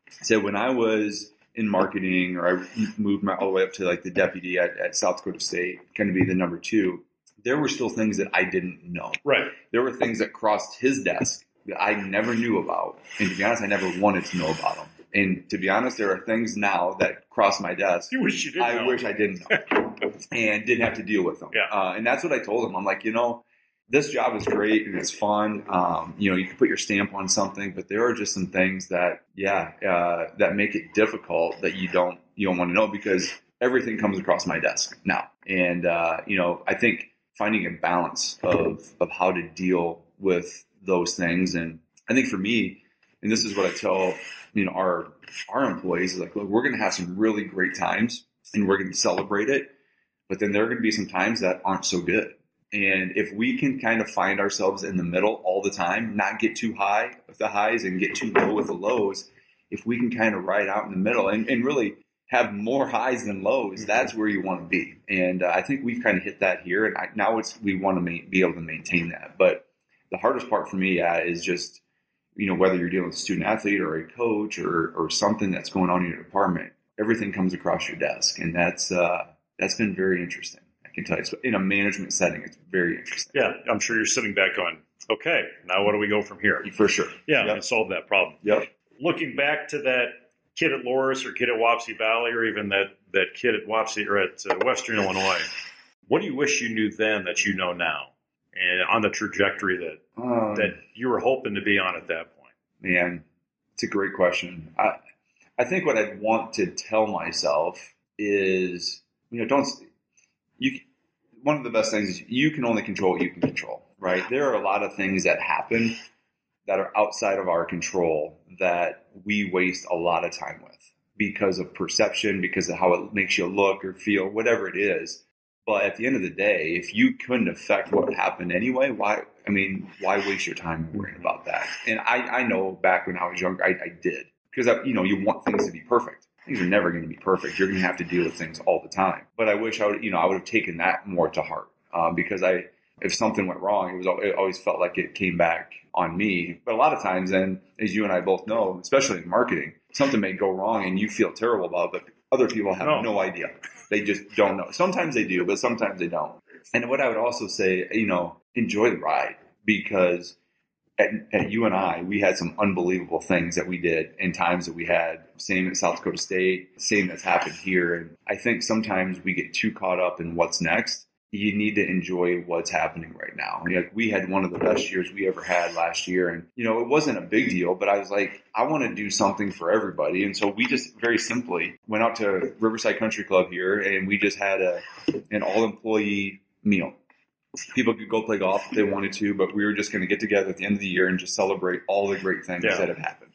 I 0.09 0.25
said 0.25 0.43
when 0.43 0.57
I 0.57 0.71
was 0.71 1.32
in 1.55 1.69
marketing 1.69 2.37
or 2.37 2.61
I 2.61 2.67
moved 2.97 3.23
my, 3.23 3.35
all 3.35 3.49
the 3.49 3.53
way 3.53 3.63
up 3.63 3.73
to 3.75 3.85
like 3.85 4.03
the 4.03 4.11
deputy 4.11 4.59
at, 4.59 4.79
at 4.79 4.97
South 4.97 5.19
Dakota 5.19 5.41
State, 5.41 5.81
kind 5.95 6.09
of 6.09 6.15
be 6.15 6.25
the 6.25 6.35
number 6.35 6.59
two. 6.59 7.03
There 7.45 7.59
were 7.59 7.69
still 7.69 7.89
things 7.89 8.19
that 8.19 8.29
I 8.33 8.45
didn't 8.45 8.85
know. 8.85 9.13
Right. 9.25 9.51
There 9.73 9.83
were 9.83 9.93
things 9.93 10.21
that 10.21 10.33
crossed 10.33 10.79
his 10.79 11.03
desk 11.03 11.45
that 11.67 11.81
I 11.81 11.95
never 11.95 12.35
knew 12.35 12.59
about, 12.59 12.99
and 13.19 13.29
to 13.29 13.37
be 13.37 13.45
honest, 13.45 13.63
I 13.63 13.67
never 13.67 14.01
wanted 14.01 14.25
to 14.27 14.39
know 14.39 14.51
about 14.51 14.77
them. 14.77 14.87
And 15.15 15.49
to 15.51 15.59
be 15.59 15.69
honest, 15.69 15.99
there 15.99 16.11
are 16.13 16.21
things 16.21 16.57
now 16.57 16.97
that 17.01 17.29
cross 17.29 17.61
my 17.61 17.75
desk. 17.75 18.11
You 18.13 18.23
wish 18.23 18.45
you 18.45 18.53
didn't. 18.53 18.65
I 18.65 18.75
know. 18.77 18.87
wish 18.87 19.05
I 19.05 19.13
didn't 19.13 19.43
know, 19.51 19.95
and 20.33 20.65
didn't 20.65 20.85
have 20.85 20.95
to 20.95 21.03
deal 21.03 21.23
with 21.23 21.41
them. 21.41 21.51
Yeah. 21.53 21.67
Uh, 21.71 21.95
and 21.97 22.07
that's 22.07 22.25
what 22.25 22.33
I 22.33 22.39
told 22.39 22.69
him. 22.69 22.77
I'm 22.77 22.85
like, 22.85 23.05
you 23.05 23.13
know, 23.13 23.45
this 23.93 24.09
job 24.09 24.35
is 24.35 24.47
great 24.47 24.87
and 24.87 24.99
it's 24.99 25.11
fun. 25.11 25.65
Um, 25.69 26.15
you 26.19 26.31
know, 26.31 26.37
you 26.37 26.47
can 26.47 26.57
put 26.57 26.67
your 26.67 26.79
stamp 26.79 27.15
on 27.15 27.29
something, 27.29 27.73
but 27.73 27.89
there 27.89 28.07
are 28.07 28.15
just 28.15 28.33
some 28.33 28.47
things 28.47 28.89
that, 28.89 29.21
yeah, 29.37 29.73
uh, 29.87 30.33
that 30.39 30.57
make 30.57 30.75
it 30.75 30.95
difficult 30.95 31.61
that 31.61 31.77
you 31.77 31.89
don't 31.89 32.19
you 32.35 32.49
don't 32.49 32.57
want 32.57 32.71
to 32.71 32.75
know 32.75 32.89
because 32.89 33.31
everything 33.61 33.99
comes 33.99 34.19
across 34.19 34.47
my 34.47 34.59
desk 34.59 34.99
now. 35.05 35.29
And 35.47 35.85
uh, 35.85 36.23
you 36.27 36.39
know, 36.39 36.63
I 36.67 36.75
think 36.75 37.05
finding 37.37 37.67
a 37.67 37.71
balance 37.71 38.39
of 38.43 38.83
of 38.99 39.11
how 39.11 39.31
to 39.31 39.47
deal 39.51 40.01
with 40.19 40.65
those 40.83 41.15
things, 41.15 41.55
and 41.55 41.81
I 42.09 42.15
think 42.15 42.29
for 42.29 42.39
me, 42.39 42.83
and 43.23 43.31
this 43.31 43.45
is 43.45 43.55
what 43.55 43.67
I 43.67 43.75
tell 43.75 44.15
you 44.55 44.65
know 44.65 44.73
our 44.73 45.13
our 45.51 45.71
employees 45.71 46.15
is 46.15 46.19
like, 46.19 46.35
look, 46.35 46.49
we're 46.49 46.63
going 46.63 46.77
to 46.77 46.83
have 46.83 46.95
some 46.95 47.19
really 47.19 47.45
great 47.45 47.77
times, 47.77 48.25
and 48.55 48.67
we're 48.67 48.79
going 48.79 48.91
to 48.91 48.97
celebrate 48.97 49.51
it, 49.51 49.69
but 50.31 50.39
then 50.39 50.53
there 50.53 50.63
are 50.63 50.67
going 50.67 50.79
to 50.79 50.83
be 50.83 50.91
some 50.91 51.09
times 51.09 51.43
that 51.43 51.61
aren't 51.63 51.85
so 51.85 52.01
good 52.01 52.33
and 52.73 53.13
if 53.17 53.33
we 53.35 53.59
can 53.59 53.81
kind 53.81 54.01
of 54.01 54.09
find 54.09 54.41
ourselves 54.41 54.83
in 54.83 54.97
the 54.97 55.05
middle 55.05 55.43
all 55.45 55.61
the 55.61 55.71
time, 55.71 56.17
not 56.17 56.39
get 56.39 56.57
too 56.57 56.75
high 56.75 57.11
with 57.29 57.37
the 57.37 57.49
highs 57.49 57.85
and 57.85 58.01
get 58.01 58.15
too 58.15 58.33
low 58.33 58.55
with 58.55 58.67
the 58.67 58.73
lows, 58.73 59.31
if 59.71 59.85
we 59.85 59.99
can 59.99 60.11
kind 60.11 60.35
of 60.35 60.45
ride 60.45 60.69
out 60.69 60.87
in 60.87 60.91
the 60.91 60.97
middle 60.97 61.29
and, 61.29 61.49
and 61.51 61.67
really 61.67 61.97
have 62.29 62.55
more 62.55 62.89
highs 62.89 63.27
than 63.27 63.43
lows, 63.43 63.81
mm-hmm. 63.81 63.87
that's 63.87 64.15
where 64.15 64.27
you 64.27 64.41
want 64.41 64.63
to 64.63 64.69
be. 64.69 64.95
And 65.07 65.43
uh, 65.43 65.53
I 65.55 65.61
think 65.61 65.85
we've 65.85 66.03
kind 66.03 66.17
of 66.17 66.25
hit 66.25 66.41
that 66.41 66.63
here. 66.63 66.87
And 66.87 66.97
I, 66.97 67.09
now 67.15 67.39
it's 67.39 67.61
we 67.61 67.77
want 67.77 67.99
to 67.99 68.01
ma- 68.01 68.27
be 68.31 68.41
able 68.41 68.55
to 68.55 68.61
maintain 68.63 69.11
that. 69.11 69.37
But 69.37 69.67
the 70.11 70.17
hardest 70.17 70.49
part 70.49 70.71
for 70.71 70.77
me 70.77 71.03
uh, 71.03 71.21
is 71.21 71.45
just, 71.45 71.83
you 72.37 72.47
know, 72.47 72.55
whether 72.55 72.77
you're 72.77 72.89
dealing 72.89 73.09
with 73.09 73.17
a 73.17 73.19
student 73.19 73.47
athlete 73.47 73.83
or 73.83 73.97
a 73.97 74.11
coach 74.11 74.59
or, 74.59 74.95
or 74.97 75.11
something 75.11 75.51
that's 75.51 75.69
going 75.69 75.91
on 75.91 76.05
in 76.05 76.11
your 76.11 76.23
department, 76.23 76.73
everything 76.99 77.33
comes 77.33 77.53
across 77.53 77.87
your 77.87 77.99
desk. 77.99 78.39
And 78.39 78.55
that's, 78.55 78.91
uh, 78.91 79.27
that's 79.59 79.75
been 79.75 79.95
very 79.95 80.23
interesting 80.23 80.62
can 80.95 81.05
tell 81.05 81.19
you. 81.19 81.25
So 81.25 81.39
in 81.43 81.55
a 81.55 81.59
management 81.59 82.13
setting, 82.13 82.43
it's 82.43 82.57
very 82.71 82.99
interesting. 82.99 83.33
Yeah, 83.35 83.53
I'm 83.71 83.81
sure 83.81 83.97
you're 83.97 84.07
sitting 84.07 84.35
back 84.35 84.57
going, 84.57 84.79
okay, 85.11 85.49
now 85.67 85.85
what 85.85 85.93
do 85.93 85.99
we 85.99 86.09
go 86.09 86.23
from 86.23 86.41
here? 86.41 86.65
For 86.73 86.89
sure. 86.89 87.09
Yeah, 87.27 87.47
yep. 87.47 87.55
and 87.55 87.65
solve 87.65 87.91
that 87.91 88.07
problem. 88.07 88.37
Yep. 88.43 88.69
Looking 89.01 89.37
back 89.37 89.69
to 89.69 89.83
that 89.83 90.07
kid 90.57 90.73
at 90.73 90.85
Loras 90.85 91.25
or 91.25 91.33
kid 91.33 91.49
at 91.49 91.57
Wapsie 91.57 91.97
Valley 91.97 92.31
or 92.31 92.45
even 92.45 92.69
that, 92.71 92.97
that 93.13 93.35
kid 93.35 93.55
at 93.55 93.67
Wapsie 93.67 94.07
or 94.07 94.19
at 94.19 94.43
uh, 94.49 94.55
Western 94.65 94.99
Illinois, 94.99 95.41
what 96.09 96.21
do 96.21 96.27
you 96.27 96.37
wish 96.37 96.61
you 96.61 96.69
knew 96.75 96.91
then 96.91 97.25
that 97.25 97.45
you 97.45 97.55
know 97.55 97.73
now? 97.73 98.09
And 98.55 98.83
on 98.83 99.01
the 99.01 99.09
trajectory 99.09 99.79
that 99.79 100.23
um, 100.23 100.55
that 100.57 100.75
you 100.95 101.09
were 101.09 101.21
hoping 101.21 101.55
to 101.55 101.63
be 101.63 101.79
on 101.79 101.97
at 101.97 102.09
that 102.09 102.37
point? 102.37 102.53
Man, 102.83 103.25
it's 103.73 103.83
a 103.83 103.87
great 103.87 104.13
question. 104.13 104.75
I 104.79 104.97
I 105.59 105.65
think 105.65 105.87
what 105.87 105.97
I'd 105.97 106.21
want 106.21 106.55
to 106.55 106.67
tell 106.67 107.07
myself 107.07 107.95
is, 108.19 109.03
you 109.31 109.41
know, 109.41 109.47
don't 109.47 109.67
you 110.63 110.81
one 111.43 111.57
of 111.57 111.65
the 111.65 111.71
best 111.71 111.91
things 111.91 112.09
is 112.09 112.23
you 112.29 112.53
can 112.53 112.65
only 112.65 112.83
control 112.83 113.13
what 113.13 113.23
you 113.23 113.31
can 113.31 113.41
control, 113.41 113.83
right? 113.99 114.23
There 114.31 114.49
are 114.51 114.55
a 114.55 114.63
lot 114.63 114.85
of 114.85 114.95
things 114.95 115.25
that 115.25 115.41
happen 115.41 115.97
that 116.69 116.79
are 116.79 116.97
outside 116.97 117.39
of 117.39 117.49
our 117.49 117.65
control 117.65 118.39
that 118.61 119.07
we 119.25 119.51
waste 119.53 119.87
a 119.91 119.97
lot 119.97 120.25
of 120.25 120.31
time 120.31 120.61
with 120.63 120.79
because 121.17 121.59
of 121.59 121.75
perception, 121.75 122.41
because 122.41 122.69
of 122.69 122.77
how 122.77 122.95
it 122.95 123.13
makes 123.13 123.37
you 123.37 123.47
look 123.47 123.85
or 123.85 123.93
feel, 123.93 124.29
whatever 124.29 124.69
it 124.69 124.77
is. 124.77 125.25
But 125.67 125.85
at 125.85 125.97
the 125.97 126.07
end 126.07 126.17
of 126.17 126.23
the 126.23 126.31
day, 126.31 126.75
if 126.77 126.95
you 126.95 127.15
couldn't 127.15 127.49
affect 127.49 127.93
what 127.93 128.15
happened 128.15 128.53
anyway, 128.53 128.91
why? 128.91 129.23
I 129.47 129.51
mean, 129.51 129.91
why 130.01 130.19
waste 130.19 130.47
your 130.47 130.55
time 130.55 130.91
worrying 130.93 131.19
about 131.19 131.45
that? 131.47 131.67
And 131.87 131.99
I, 132.01 132.19
I 132.19 132.47
know 132.47 132.79
back 132.81 133.09
when 133.09 133.17
I 133.17 133.29
was 133.29 133.41
younger, 133.41 133.65
I, 133.65 133.71
I 133.71 133.89
did 134.01 134.27
because 134.51 134.67
you 134.87 134.95
know 134.95 135.03
you 135.03 135.25
want 135.25 135.45
things 135.45 135.67
to 135.67 135.73
be 135.73 135.81
perfect 135.81 136.27
things 136.47 136.61
are 136.61 136.67
never 136.67 136.91
going 136.91 137.03
to 137.03 137.09
be 137.09 137.17
perfect. 137.17 137.59
You're 137.59 137.69
going 137.69 137.81
to 137.81 137.87
have 137.87 137.97
to 137.99 138.05
deal 138.05 138.25
with 138.25 138.35
things 138.35 138.61
all 138.61 138.81
the 138.83 138.89
time. 138.89 139.27
But 139.37 139.49
I 139.49 139.55
wish 139.55 139.81
I 139.81 139.87
would, 139.87 140.03
you 140.03 140.11
know, 140.11 140.19
I 140.19 140.27
would 140.27 140.39
have 140.39 140.45
taken 140.45 140.79
that 140.79 141.07
more 141.07 141.29
to 141.29 141.43
heart 141.43 141.69
um, 141.95 142.15
because 142.15 142.43
I, 142.43 142.67
if 143.01 143.15
something 143.15 143.47
went 143.47 143.61
wrong, 143.61 143.95
it 143.95 143.97
was 143.99 144.07
it 144.23 144.35
always 144.37 144.59
felt 144.59 144.81
like 144.81 144.99
it 144.99 145.15
came 145.15 145.37
back 145.37 145.73
on 145.95 146.17
me. 146.17 146.61
But 146.65 146.75
a 146.75 146.77
lot 146.77 146.93
of 146.93 147.03
times, 147.03 147.31
then, 147.31 147.61
as 147.79 147.95
you 147.95 148.05
and 148.05 148.13
I 148.13 148.21
both 148.21 148.47
know, 148.47 148.79
especially 148.81 149.19
in 149.19 149.29
marketing, 149.29 149.75
something 149.93 150.21
may 150.21 150.33
go 150.33 150.51
wrong 150.51 150.85
and 150.85 150.99
you 150.99 151.09
feel 151.09 151.33
terrible 151.33 151.67
about 151.67 151.95
it, 151.95 152.03
but 152.05 152.13
other 152.33 152.49
people 152.49 152.75
have 152.75 152.87
no, 152.87 153.03
no 153.03 153.21
idea. 153.21 153.49
They 153.91 154.03
just 154.03 154.23
don't 154.37 154.57
know. 154.57 154.71
Sometimes 154.71 155.15
they 155.15 155.25
do, 155.25 155.45
but 155.45 155.59
sometimes 155.59 156.01
they 156.01 156.09
don't. 156.09 156.33
And 156.73 156.89
what 156.89 157.01
I 157.01 157.09
would 157.09 157.19
also 157.19 157.47
say, 157.47 157.89
you 157.93 158.07
know, 158.07 158.37
enjoy 158.55 158.91
the 158.91 158.97
ride 158.97 159.37
because 159.65 160.37
at, 161.03 161.11
at 161.33 161.51
UNI, 161.51 162.05
we 162.05 162.21
had 162.21 162.37
some 162.37 162.55
unbelievable 162.59 163.21
things 163.21 163.57
that 163.57 163.67
we 163.67 163.79
did 163.79 164.15
in 164.19 164.33
times 164.33 164.67
that 164.67 164.75
we 164.75 164.87
had. 164.87 165.25
Same 165.37 165.69
at 165.69 165.77
South 165.77 165.97
Dakota 165.97 166.19
State, 166.19 166.81
same 166.81 167.09
that's 167.09 167.23
happened 167.23 167.55
here. 167.55 167.95
And 167.95 168.17
I 168.27 168.37
think 168.37 168.63
sometimes 168.63 169.23
we 169.23 169.35
get 169.35 169.55
too 169.55 169.73
caught 169.73 170.01
up 170.01 170.21
in 170.21 170.37
what's 170.37 170.61
next. 170.61 171.07
You 171.35 171.57
need 171.57 171.77
to 171.77 171.87
enjoy 171.87 172.43
what's 172.43 172.71
happening 172.71 173.15
right 173.15 173.35
now. 173.35 173.65
Like 173.67 173.91
we 173.95 174.11
had 174.11 174.29
one 174.29 174.45
of 174.45 174.51
the 174.51 174.59
best 174.59 174.93
years 174.93 175.11
we 175.15 175.27
ever 175.27 175.43
had 175.43 175.75
last 175.75 176.07
year. 176.07 176.29
And, 176.29 176.47
you 176.57 176.65
know, 176.65 176.81
it 176.81 176.89
wasn't 176.89 177.17
a 177.17 177.23
big 177.23 177.49
deal, 177.49 177.75
but 177.75 177.89
I 177.89 177.99
was 177.99 178.11
like, 178.11 178.43
I 178.55 178.65
want 178.65 178.83
to 178.83 178.95
do 178.95 179.09
something 179.09 179.51
for 179.51 179.73
everybody. 179.73 180.25
And 180.25 180.37
so 180.37 180.49
we 180.49 180.67
just 180.67 181.01
very 181.01 181.17
simply 181.17 181.77
went 181.87 182.05
out 182.05 182.17
to 182.17 182.53
Riverside 182.61 182.99
Country 182.99 183.25
Club 183.25 183.51
here 183.51 183.81
and 183.81 184.07
we 184.07 184.19
just 184.19 184.39
had 184.39 184.61
a, 184.61 184.83
an 185.31 185.43
all 185.43 185.65
employee 185.65 186.43
meal 186.63 186.93
people 187.75 187.95
could 187.95 188.09
go 188.09 188.23
play 188.23 188.39
golf 188.39 188.65
if 188.71 188.77
they 188.77 188.83
wanted 188.83 189.13
to, 189.15 189.35
but 189.35 189.55
we 189.55 189.65
were 189.65 189.73
just 189.73 189.93
going 189.93 190.01
to 190.01 190.07
get 190.07 190.21
together 190.21 190.49
at 190.49 190.57
the 190.57 190.65
end 190.65 190.75
of 190.75 190.81
the 190.81 190.89
year 190.89 191.07
and 191.07 191.19
just 191.19 191.35
celebrate 191.35 191.83
all 191.89 192.09
the 192.09 192.19
great 192.19 192.45
things 192.45 192.65
yeah. 192.65 192.77
that 192.77 192.89
have 192.89 192.99
happened. 192.99 193.33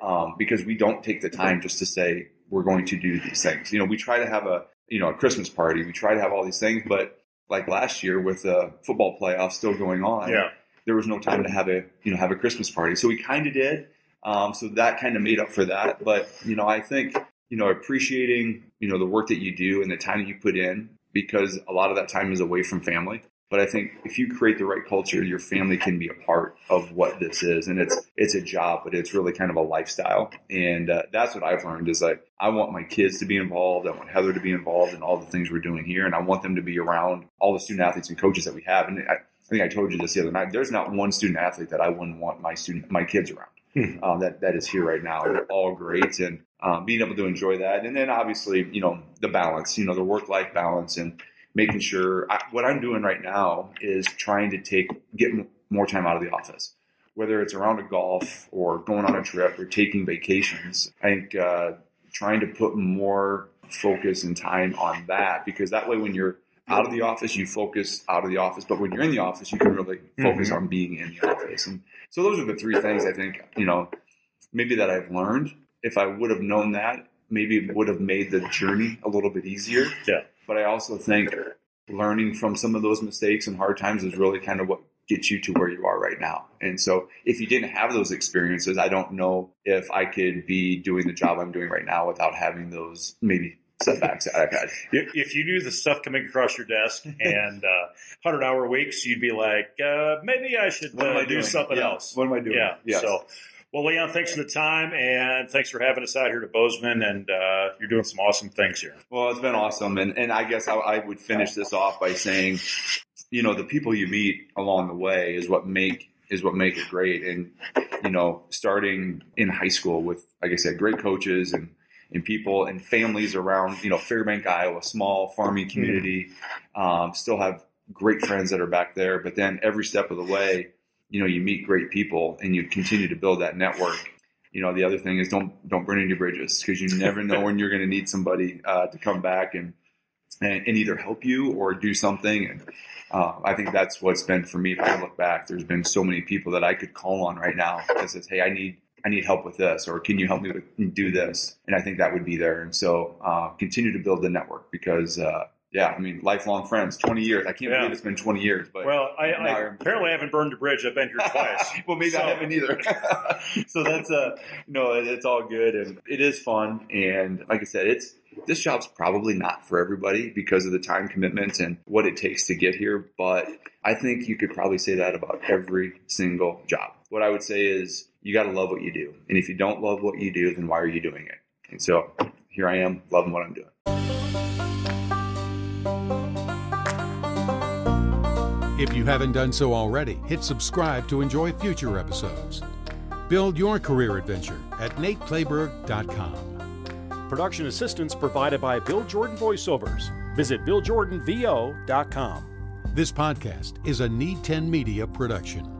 Um, 0.00 0.34
because 0.38 0.64
we 0.64 0.76
don't 0.76 1.02
take 1.02 1.20
the 1.22 1.30
time 1.30 1.60
just 1.60 1.78
to 1.78 1.86
say 1.86 2.28
we're 2.50 2.62
going 2.62 2.86
to 2.86 2.96
do 2.96 3.18
these 3.20 3.42
things. 3.42 3.72
You 3.72 3.78
know, 3.78 3.86
we 3.86 3.96
try 3.96 4.18
to 4.18 4.26
have 4.26 4.46
a 4.46 4.66
you 4.88 5.00
know, 5.00 5.08
a 5.08 5.14
Christmas 5.14 5.48
party. 5.48 5.84
We 5.84 5.92
try 5.92 6.14
to 6.14 6.20
have 6.20 6.32
all 6.32 6.44
these 6.44 6.58
things, 6.58 6.84
but 6.86 7.18
like 7.48 7.68
last 7.68 8.02
year 8.02 8.20
with 8.20 8.42
the 8.42 8.72
football 8.84 9.18
playoffs 9.20 9.52
still 9.52 9.76
going 9.76 10.02
on, 10.04 10.28
Yeah. 10.28 10.50
there 10.84 10.94
was 10.94 11.06
no 11.06 11.18
time 11.18 11.42
to 11.44 11.50
have 11.50 11.68
a 11.68 11.84
you 12.02 12.12
know 12.12 12.16
have 12.16 12.30
a 12.30 12.36
Christmas 12.36 12.70
party. 12.70 12.96
So 12.96 13.08
we 13.08 13.22
kind 13.22 13.46
of 13.46 13.52
did. 13.52 13.88
Um, 14.22 14.54
so 14.54 14.68
that 14.70 15.00
kind 15.00 15.16
of 15.16 15.22
made 15.22 15.38
up 15.38 15.50
for 15.50 15.64
that. 15.66 16.04
But 16.04 16.28
you 16.44 16.56
know, 16.56 16.66
I 16.66 16.80
think 16.80 17.16
you 17.50 17.56
know 17.56 17.68
appreciating 17.68 18.64
you 18.80 18.88
know 18.88 18.98
the 18.98 19.06
work 19.06 19.28
that 19.28 19.40
you 19.40 19.56
do 19.56 19.82
and 19.82 19.90
the 19.90 19.96
time 19.96 20.20
that 20.20 20.28
you 20.28 20.36
put 20.40 20.56
in 20.56 20.90
because 21.12 21.58
a 21.68 21.72
lot 21.72 21.90
of 21.90 21.96
that 21.96 22.08
time 22.08 22.32
is 22.32 22.40
away 22.40 22.62
from 22.62 22.80
family. 22.80 23.22
But 23.48 23.60
I 23.60 23.66
think 23.66 23.92
if 24.04 24.18
you 24.18 24.28
create 24.34 24.58
the 24.58 24.64
right 24.64 24.84
culture, 24.88 25.22
your 25.22 25.38
family 25.38 25.76
can 25.76 26.00
be 26.00 26.08
a 26.08 26.26
part 26.26 26.56
of 26.68 26.90
what 26.92 27.20
this 27.20 27.44
is, 27.44 27.68
and 27.68 27.78
it's 27.78 27.96
it's 28.16 28.34
a 28.34 28.40
job, 28.40 28.80
but 28.82 28.92
it's 28.92 29.14
really 29.14 29.32
kind 29.32 29.50
of 29.50 29.56
a 29.56 29.60
lifestyle. 29.60 30.32
And 30.50 30.90
uh, 30.90 31.02
that's 31.12 31.34
what 31.34 31.44
I've 31.44 31.64
learned 31.64 31.88
is 31.88 32.02
like 32.02 32.26
I 32.40 32.48
want 32.48 32.72
my 32.72 32.82
kids 32.82 33.20
to 33.20 33.24
be 33.24 33.36
involved. 33.36 33.86
I 33.86 33.92
want 33.92 34.10
Heather 34.10 34.32
to 34.32 34.40
be 34.40 34.50
involved 34.50 34.94
in 34.94 35.02
all 35.02 35.16
the 35.16 35.26
things 35.26 35.50
we're 35.50 35.60
doing 35.60 35.84
here, 35.84 36.06
and 36.06 36.14
I 36.14 36.20
want 36.22 36.42
them 36.42 36.56
to 36.56 36.62
be 36.62 36.78
around 36.80 37.26
all 37.38 37.52
the 37.52 37.60
student 37.60 37.86
athletes 37.86 38.08
and 38.08 38.18
coaches 38.18 38.44
that 38.46 38.54
we 38.54 38.62
have. 38.62 38.88
And 38.88 38.98
I, 39.08 39.12
I 39.12 39.48
think 39.48 39.62
I 39.62 39.68
told 39.68 39.92
you 39.92 39.98
this 39.98 40.14
the 40.14 40.22
other 40.22 40.32
night. 40.32 40.50
There's 40.50 40.72
not 40.72 40.90
one 40.90 41.12
student 41.12 41.38
athlete 41.38 41.70
that 41.70 41.80
I 41.80 41.88
wouldn't 41.88 42.18
want 42.18 42.40
my 42.40 42.54
student 42.54 42.90
my 42.90 43.04
kids 43.04 43.30
around. 43.30 43.50
Um, 44.02 44.20
that 44.20 44.40
that 44.40 44.56
is 44.56 44.66
here 44.66 44.84
right 44.84 45.02
now. 45.02 45.22
They're 45.22 45.44
all 45.44 45.74
great, 45.74 46.18
and 46.18 46.42
um, 46.60 46.84
being 46.84 47.00
able 47.00 47.14
to 47.14 47.26
enjoy 47.26 47.58
that, 47.58 47.84
and 47.84 47.94
then 47.94 48.10
obviously 48.10 48.66
you 48.72 48.80
know 48.80 49.02
the 49.20 49.28
balance, 49.28 49.78
you 49.78 49.84
know 49.84 49.94
the 49.94 50.02
work 50.02 50.28
life 50.28 50.52
balance, 50.52 50.96
and 50.96 51.20
making 51.56 51.80
sure 51.80 52.30
I, 52.30 52.42
what 52.50 52.66
I'm 52.66 52.80
doing 52.82 53.02
right 53.02 53.20
now 53.20 53.70
is 53.80 54.04
trying 54.06 54.50
to 54.50 54.58
take 54.58 54.88
get 55.16 55.30
m- 55.30 55.48
more 55.70 55.86
time 55.86 56.06
out 56.06 56.16
of 56.16 56.22
the 56.22 56.30
office, 56.30 56.74
whether 57.14 57.40
it's 57.40 57.54
around 57.54 57.80
a 57.80 57.82
golf 57.82 58.46
or 58.52 58.78
going 58.78 59.06
on 59.06 59.16
a 59.16 59.22
trip 59.22 59.58
or 59.58 59.64
taking 59.64 60.04
vacations. 60.04 60.92
I 61.02 61.08
think 61.08 61.34
uh, 61.34 61.72
trying 62.12 62.40
to 62.40 62.46
put 62.46 62.76
more 62.76 63.48
focus 63.70 64.22
and 64.22 64.36
time 64.36 64.74
on 64.78 65.06
that 65.08 65.46
because 65.46 65.70
that 65.70 65.88
way 65.88 65.96
when 65.96 66.14
you're 66.14 66.36
out 66.68 66.84
of 66.84 66.92
the 66.92 67.00
office, 67.00 67.34
you 67.34 67.46
focus 67.46 68.04
out 68.08 68.24
of 68.24 68.30
the 68.30 68.36
office, 68.36 68.64
but 68.64 68.78
when 68.78 68.92
you're 68.92 69.02
in 69.02 69.10
the 69.10 69.20
office, 69.20 69.50
you 69.50 69.58
can 69.58 69.72
really 69.72 70.00
focus 70.20 70.50
on 70.50 70.66
being 70.66 70.98
in 70.98 71.16
the 71.18 71.26
office. 71.26 71.66
And 71.66 71.82
so 72.10 72.22
those 72.22 72.38
are 72.38 72.44
the 72.44 72.56
three 72.56 72.78
things 72.80 73.06
I 73.06 73.12
think 73.12 73.42
you 73.56 73.64
know 73.64 73.88
maybe 74.52 74.76
that 74.76 74.90
I've 74.90 75.10
learned. 75.10 75.54
If 75.82 75.96
I 75.96 76.04
would 76.04 76.30
have 76.30 76.40
known 76.40 76.72
that, 76.72 77.08
maybe 77.30 77.56
it 77.56 77.74
would 77.74 77.88
have 77.88 78.00
made 78.00 78.30
the 78.30 78.40
journey 78.50 78.98
a 79.02 79.08
little 79.08 79.30
bit 79.30 79.46
easier. 79.46 79.86
Yeah. 80.06 80.22
But 80.46 80.58
I 80.58 80.64
also 80.64 80.96
think 80.98 81.34
learning 81.88 82.34
from 82.34 82.56
some 82.56 82.74
of 82.74 82.82
those 82.82 83.02
mistakes 83.02 83.46
and 83.46 83.56
hard 83.56 83.76
times 83.78 84.04
is 84.04 84.16
really 84.16 84.40
kind 84.40 84.60
of 84.60 84.68
what 84.68 84.80
gets 85.08 85.30
you 85.30 85.40
to 85.40 85.52
where 85.52 85.68
you 85.68 85.86
are 85.86 85.98
right 86.00 86.20
now. 86.20 86.46
And 86.60 86.80
so 86.80 87.08
if 87.24 87.40
you 87.40 87.46
didn't 87.46 87.70
have 87.70 87.92
those 87.92 88.10
experiences, 88.10 88.76
I 88.76 88.88
don't 88.88 89.12
know 89.12 89.50
if 89.64 89.88
I 89.90 90.04
could 90.04 90.46
be 90.46 90.76
doing 90.76 91.06
the 91.06 91.12
job 91.12 91.38
I'm 91.38 91.52
doing 91.52 91.68
right 91.68 91.84
now 91.84 92.08
without 92.08 92.34
having 92.34 92.70
those 92.70 93.14
maybe 93.22 93.58
setbacks 93.82 94.24
that 94.24 94.34
I've 94.34 94.50
had. 94.50 94.68
If, 94.90 95.10
if 95.14 95.34
you 95.36 95.44
knew 95.44 95.60
the 95.60 95.70
stuff 95.70 96.02
coming 96.02 96.26
across 96.26 96.58
your 96.58 96.66
desk 96.66 97.04
and 97.20 97.62
uh, 97.64 97.92
hundred 98.24 98.42
hour 98.42 98.66
weeks, 98.68 99.04
you'd 99.06 99.20
be 99.20 99.30
like, 99.30 99.68
uh, 99.84 100.16
maybe 100.24 100.56
I 100.56 100.70
should 100.70 100.98
uh, 101.00 101.04
I 101.04 101.24
do 101.24 101.40
something 101.42 101.76
Yeah. 101.76 101.84
else. 101.90 102.16
What 102.16 102.26
am 102.26 102.32
I 102.32 102.40
doing? 102.40 102.56
Yeah. 102.56 102.76
Yes. 102.84 103.02
So, 103.02 103.26
well, 103.76 103.84
Leon, 103.84 104.08
thanks 104.08 104.32
for 104.32 104.42
the 104.42 104.48
time 104.48 104.94
and 104.94 105.50
thanks 105.50 105.68
for 105.68 105.78
having 105.80 106.02
us 106.02 106.16
out 106.16 106.28
here 106.28 106.40
to 106.40 106.46
Bozeman. 106.46 107.02
And 107.02 107.28
uh, 107.28 107.74
you're 107.78 107.90
doing 107.90 108.04
some 108.04 108.18
awesome 108.20 108.48
things 108.48 108.80
here. 108.80 108.94
Well, 109.10 109.28
it's 109.28 109.40
been 109.40 109.54
awesome, 109.54 109.98
and 109.98 110.16
and 110.16 110.32
I 110.32 110.44
guess 110.44 110.66
I, 110.66 110.76
I 110.76 111.06
would 111.06 111.20
finish 111.20 111.52
this 111.52 111.74
off 111.74 112.00
by 112.00 112.14
saying, 112.14 112.60
you 113.30 113.42
know, 113.42 113.52
the 113.52 113.64
people 113.64 113.94
you 113.94 114.06
meet 114.06 114.48
along 114.56 114.88
the 114.88 114.94
way 114.94 115.36
is 115.36 115.46
what 115.46 115.66
make 115.66 116.08
is 116.30 116.42
what 116.42 116.54
make 116.54 116.78
it 116.78 116.88
great. 116.88 117.22
And 117.22 117.52
you 118.02 118.08
know, 118.08 118.44
starting 118.48 119.22
in 119.36 119.50
high 119.50 119.68
school 119.68 120.02
with, 120.02 120.24
like 120.40 120.52
I 120.52 120.56
said, 120.56 120.78
great 120.78 120.98
coaches 120.98 121.52
and 121.52 121.68
and 122.10 122.24
people 122.24 122.64
and 122.64 122.82
families 122.82 123.34
around, 123.34 123.84
you 123.84 123.90
know, 123.90 123.98
Fairbank, 123.98 124.46
Iowa, 124.46 124.82
small 124.82 125.28
farming 125.36 125.68
community, 125.68 126.30
um, 126.74 127.12
still 127.12 127.38
have 127.38 127.62
great 127.92 128.24
friends 128.24 128.52
that 128.52 128.60
are 128.62 128.66
back 128.66 128.94
there. 128.94 129.18
But 129.18 129.34
then 129.34 129.60
every 129.62 129.84
step 129.84 130.10
of 130.10 130.16
the 130.16 130.24
way, 130.24 130.68
you 131.08 131.20
know, 131.20 131.26
you 131.26 131.40
meet 131.40 131.66
great 131.66 131.90
people 131.90 132.38
and 132.40 132.54
you 132.54 132.64
continue 132.64 133.08
to 133.08 133.16
build 133.16 133.40
that 133.40 133.56
network. 133.56 133.96
You 134.52 134.62
know 134.62 134.72
the 134.72 134.84
other 134.84 134.98
thing 134.98 135.18
is 135.18 135.28
don't 135.28 135.52
don't 135.68 135.84
burn 135.84 136.00
any 136.00 136.14
bridges 136.14 136.62
because 136.64 136.80
you 136.80 136.88
never 136.96 137.22
know 137.22 137.42
when 137.42 137.58
you're 137.58 137.68
going 137.68 137.82
to 137.82 137.86
need 137.86 138.08
somebody 138.08 138.62
uh, 138.64 138.86
to 138.86 138.96
come 138.96 139.20
back 139.20 139.54
and, 139.54 139.74
and 140.40 140.66
and 140.66 140.76
either 140.78 140.96
help 140.96 141.26
you 141.26 141.52
or 141.52 141.74
do 141.74 141.92
something. 141.92 142.46
And 142.46 142.62
uh, 143.10 143.34
I 143.44 143.52
think 143.54 143.72
that's 143.72 144.00
what's 144.00 144.22
been 144.22 144.44
for 144.44 144.56
me 144.56 144.72
if 144.72 144.80
I 144.80 144.98
look 145.00 145.16
back 145.16 145.46
there's 145.46 145.64
been 145.64 145.84
so 145.84 146.02
many 146.02 146.22
people 146.22 146.52
that 146.52 146.64
I 146.64 146.74
could 146.74 146.94
call 146.94 147.26
on 147.26 147.36
right 147.36 147.54
now 147.54 147.82
that 147.86 148.08
says 148.10 148.26
hey 148.26 148.40
I 148.40 148.48
need 148.48 148.78
I 149.04 149.10
need 149.10 149.24
help 149.26 149.44
with 149.44 149.58
this 149.58 149.88
or 149.88 150.00
can 150.00 150.18
you 150.18 150.26
help 150.26 150.42
me 150.42 150.50
with, 150.52 150.94
do 150.94 151.12
this? 151.12 151.56
And 151.66 151.76
I 151.76 151.82
think 151.82 151.98
that 151.98 152.12
would 152.14 152.24
be 152.24 152.36
there. 152.36 152.62
And 152.62 152.74
so 152.74 153.16
uh, 153.22 153.50
continue 153.50 153.92
to 153.92 153.98
build 153.98 154.22
the 154.22 154.30
network 154.30 154.72
because 154.72 155.18
uh, 155.18 155.44
yeah 155.76 155.94
I 155.96 155.98
mean 155.98 156.20
lifelong 156.22 156.66
friends 156.66 156.96
20 156.96 157.22
years 157.22 157.46
I 157.46 157.52
can't 157.52 157.70
Yeah. 157.70 157.78
believe 157.78 157.92
it's 157.92 158.00
been 158.00 158.16
20 158.16 158.40
years 158.42 158.68
but 158.72 158.84
Well, 158.86 159.10
I, 159.18 159.26
I 159.32 159.60
apparently 159.60 160.10
haven't 160.10 160.32
burned 160.32 160.52
a 160.52 160.56
bridge. 160.56 160.84
I've 160.86 160.94
been 160.94 161.08
here 161.08 161.18
twice. 161.30 161.64
well, 161.86 161.96
maybe 161.96 162.10
So- 162.10 162.18
I 162.22 162.30
haven't 162.30 162.52
either. 162.52 162.80
so 163.68 163.82
that's 163.84 164.10
uh 164.10 164.36
no, 164.66 164.92
it- 164.94 165.06
it's 165.06 165.24
all 165.24 165.42
good 165.46 165.74
and 165.74 166.00
it 166.08 166.20
is 166.20 166.38
fun. 166.40 166.86
And 166.90 167.44
like 167.48 167.60
I 167.60 167.64
said, 167.64 167.86
it's 167.86 168.14
this 168.46 168.60
job's 168.60 168.86
probably 168.86 169.34
not 169.34 169.66
for 169.66 169.78
everybody 169.78 170.30
because 170.30 170.66
of 170.66 170.72
the 170.72 170.78
time 170.78 171.08
commitment 171.08 171.58
and 171.60 171.78
what 171.86 172.06
it 172.06 172.16
takes 172.16 172.46
to 172.48 172.54
get 172.54 172.74
here. 172.74 173.08
But 173.16 173.46
I 173.84 173.94
think 173.94 174.28
you 174.28 174.36
could 174.36 174.50
probably 174.50 174.78
say 174.78 174.96
that 174.96 175.14
about 175.14 175.40
every 175.48 176.00
single 176.06 176.60
job. 176.66 176.90
What 177.08 177.22
I 177.22 177.30
would 177.30 177.42
say 177.42 177.64
is 177.64 178.08
you 178.22 178.34
got 178.34 178.42
to 178.42 178.50
love 178.50 178.68
what 178.70 178.82
you 178.82 178.92
do, 178.92 179.14
and 179.28 179.38
if 179.38 179.48
you 179.48 179.54
don't 179.54 179.80
love 179.80 180.02
what 180.02 180.18
you 180.18 180.32
do, 180.32 180.54
then 180.54 180.66
why 180.66 180.80
are 180.80 180.88
you 180.88 181.00
doing 181.00 181.24
it? 181.26 181.38
And 181.70 181.80
so 181.80 182.12
here 182.48 182.68
I 182.68 182.78
am, 182.78 183.02
loving 183.10 183.32
what 183.32 183.42
I'm 183.42 183.54
doing. 183.54 183.68
If 188.86 188.94
you 188.94 189.04
haven't 189.04 189.32
done 189.32 189.52
so 189.52 189.74
already, 189.74 190.14
hit 190.26 190.44
subscribe 190.44 191.08
to 191.08 191.20
enjoy 191.20 191.52
future 191.52 191.98
episodes. 191.98 192.62
Build 193.28 193.58
your 193.58 193.80
career 193.80 194.16
adventure 194.16 194.58
at 194.78 194.92
nateclayberg.com. 194.92 197.26
Production 197.28 197.66
assistance 197.66 198.14
provided 198.14 198.60
by 198.60 198.78
Bill 198.78 199.02
Jordan 199.04 199.36
Voiceovers. 199.36 200.12
Visit 200.36 200.64
BillJordanVO.com. 200.64 202.44
This 202.94 203.10
podcast 203.10 203.84
is 203.86 204.00
a 204.00 204.08
Need 204.08 204.44
10 204.44 204.70
Media 204.70 205.06
production. 205.06 205.75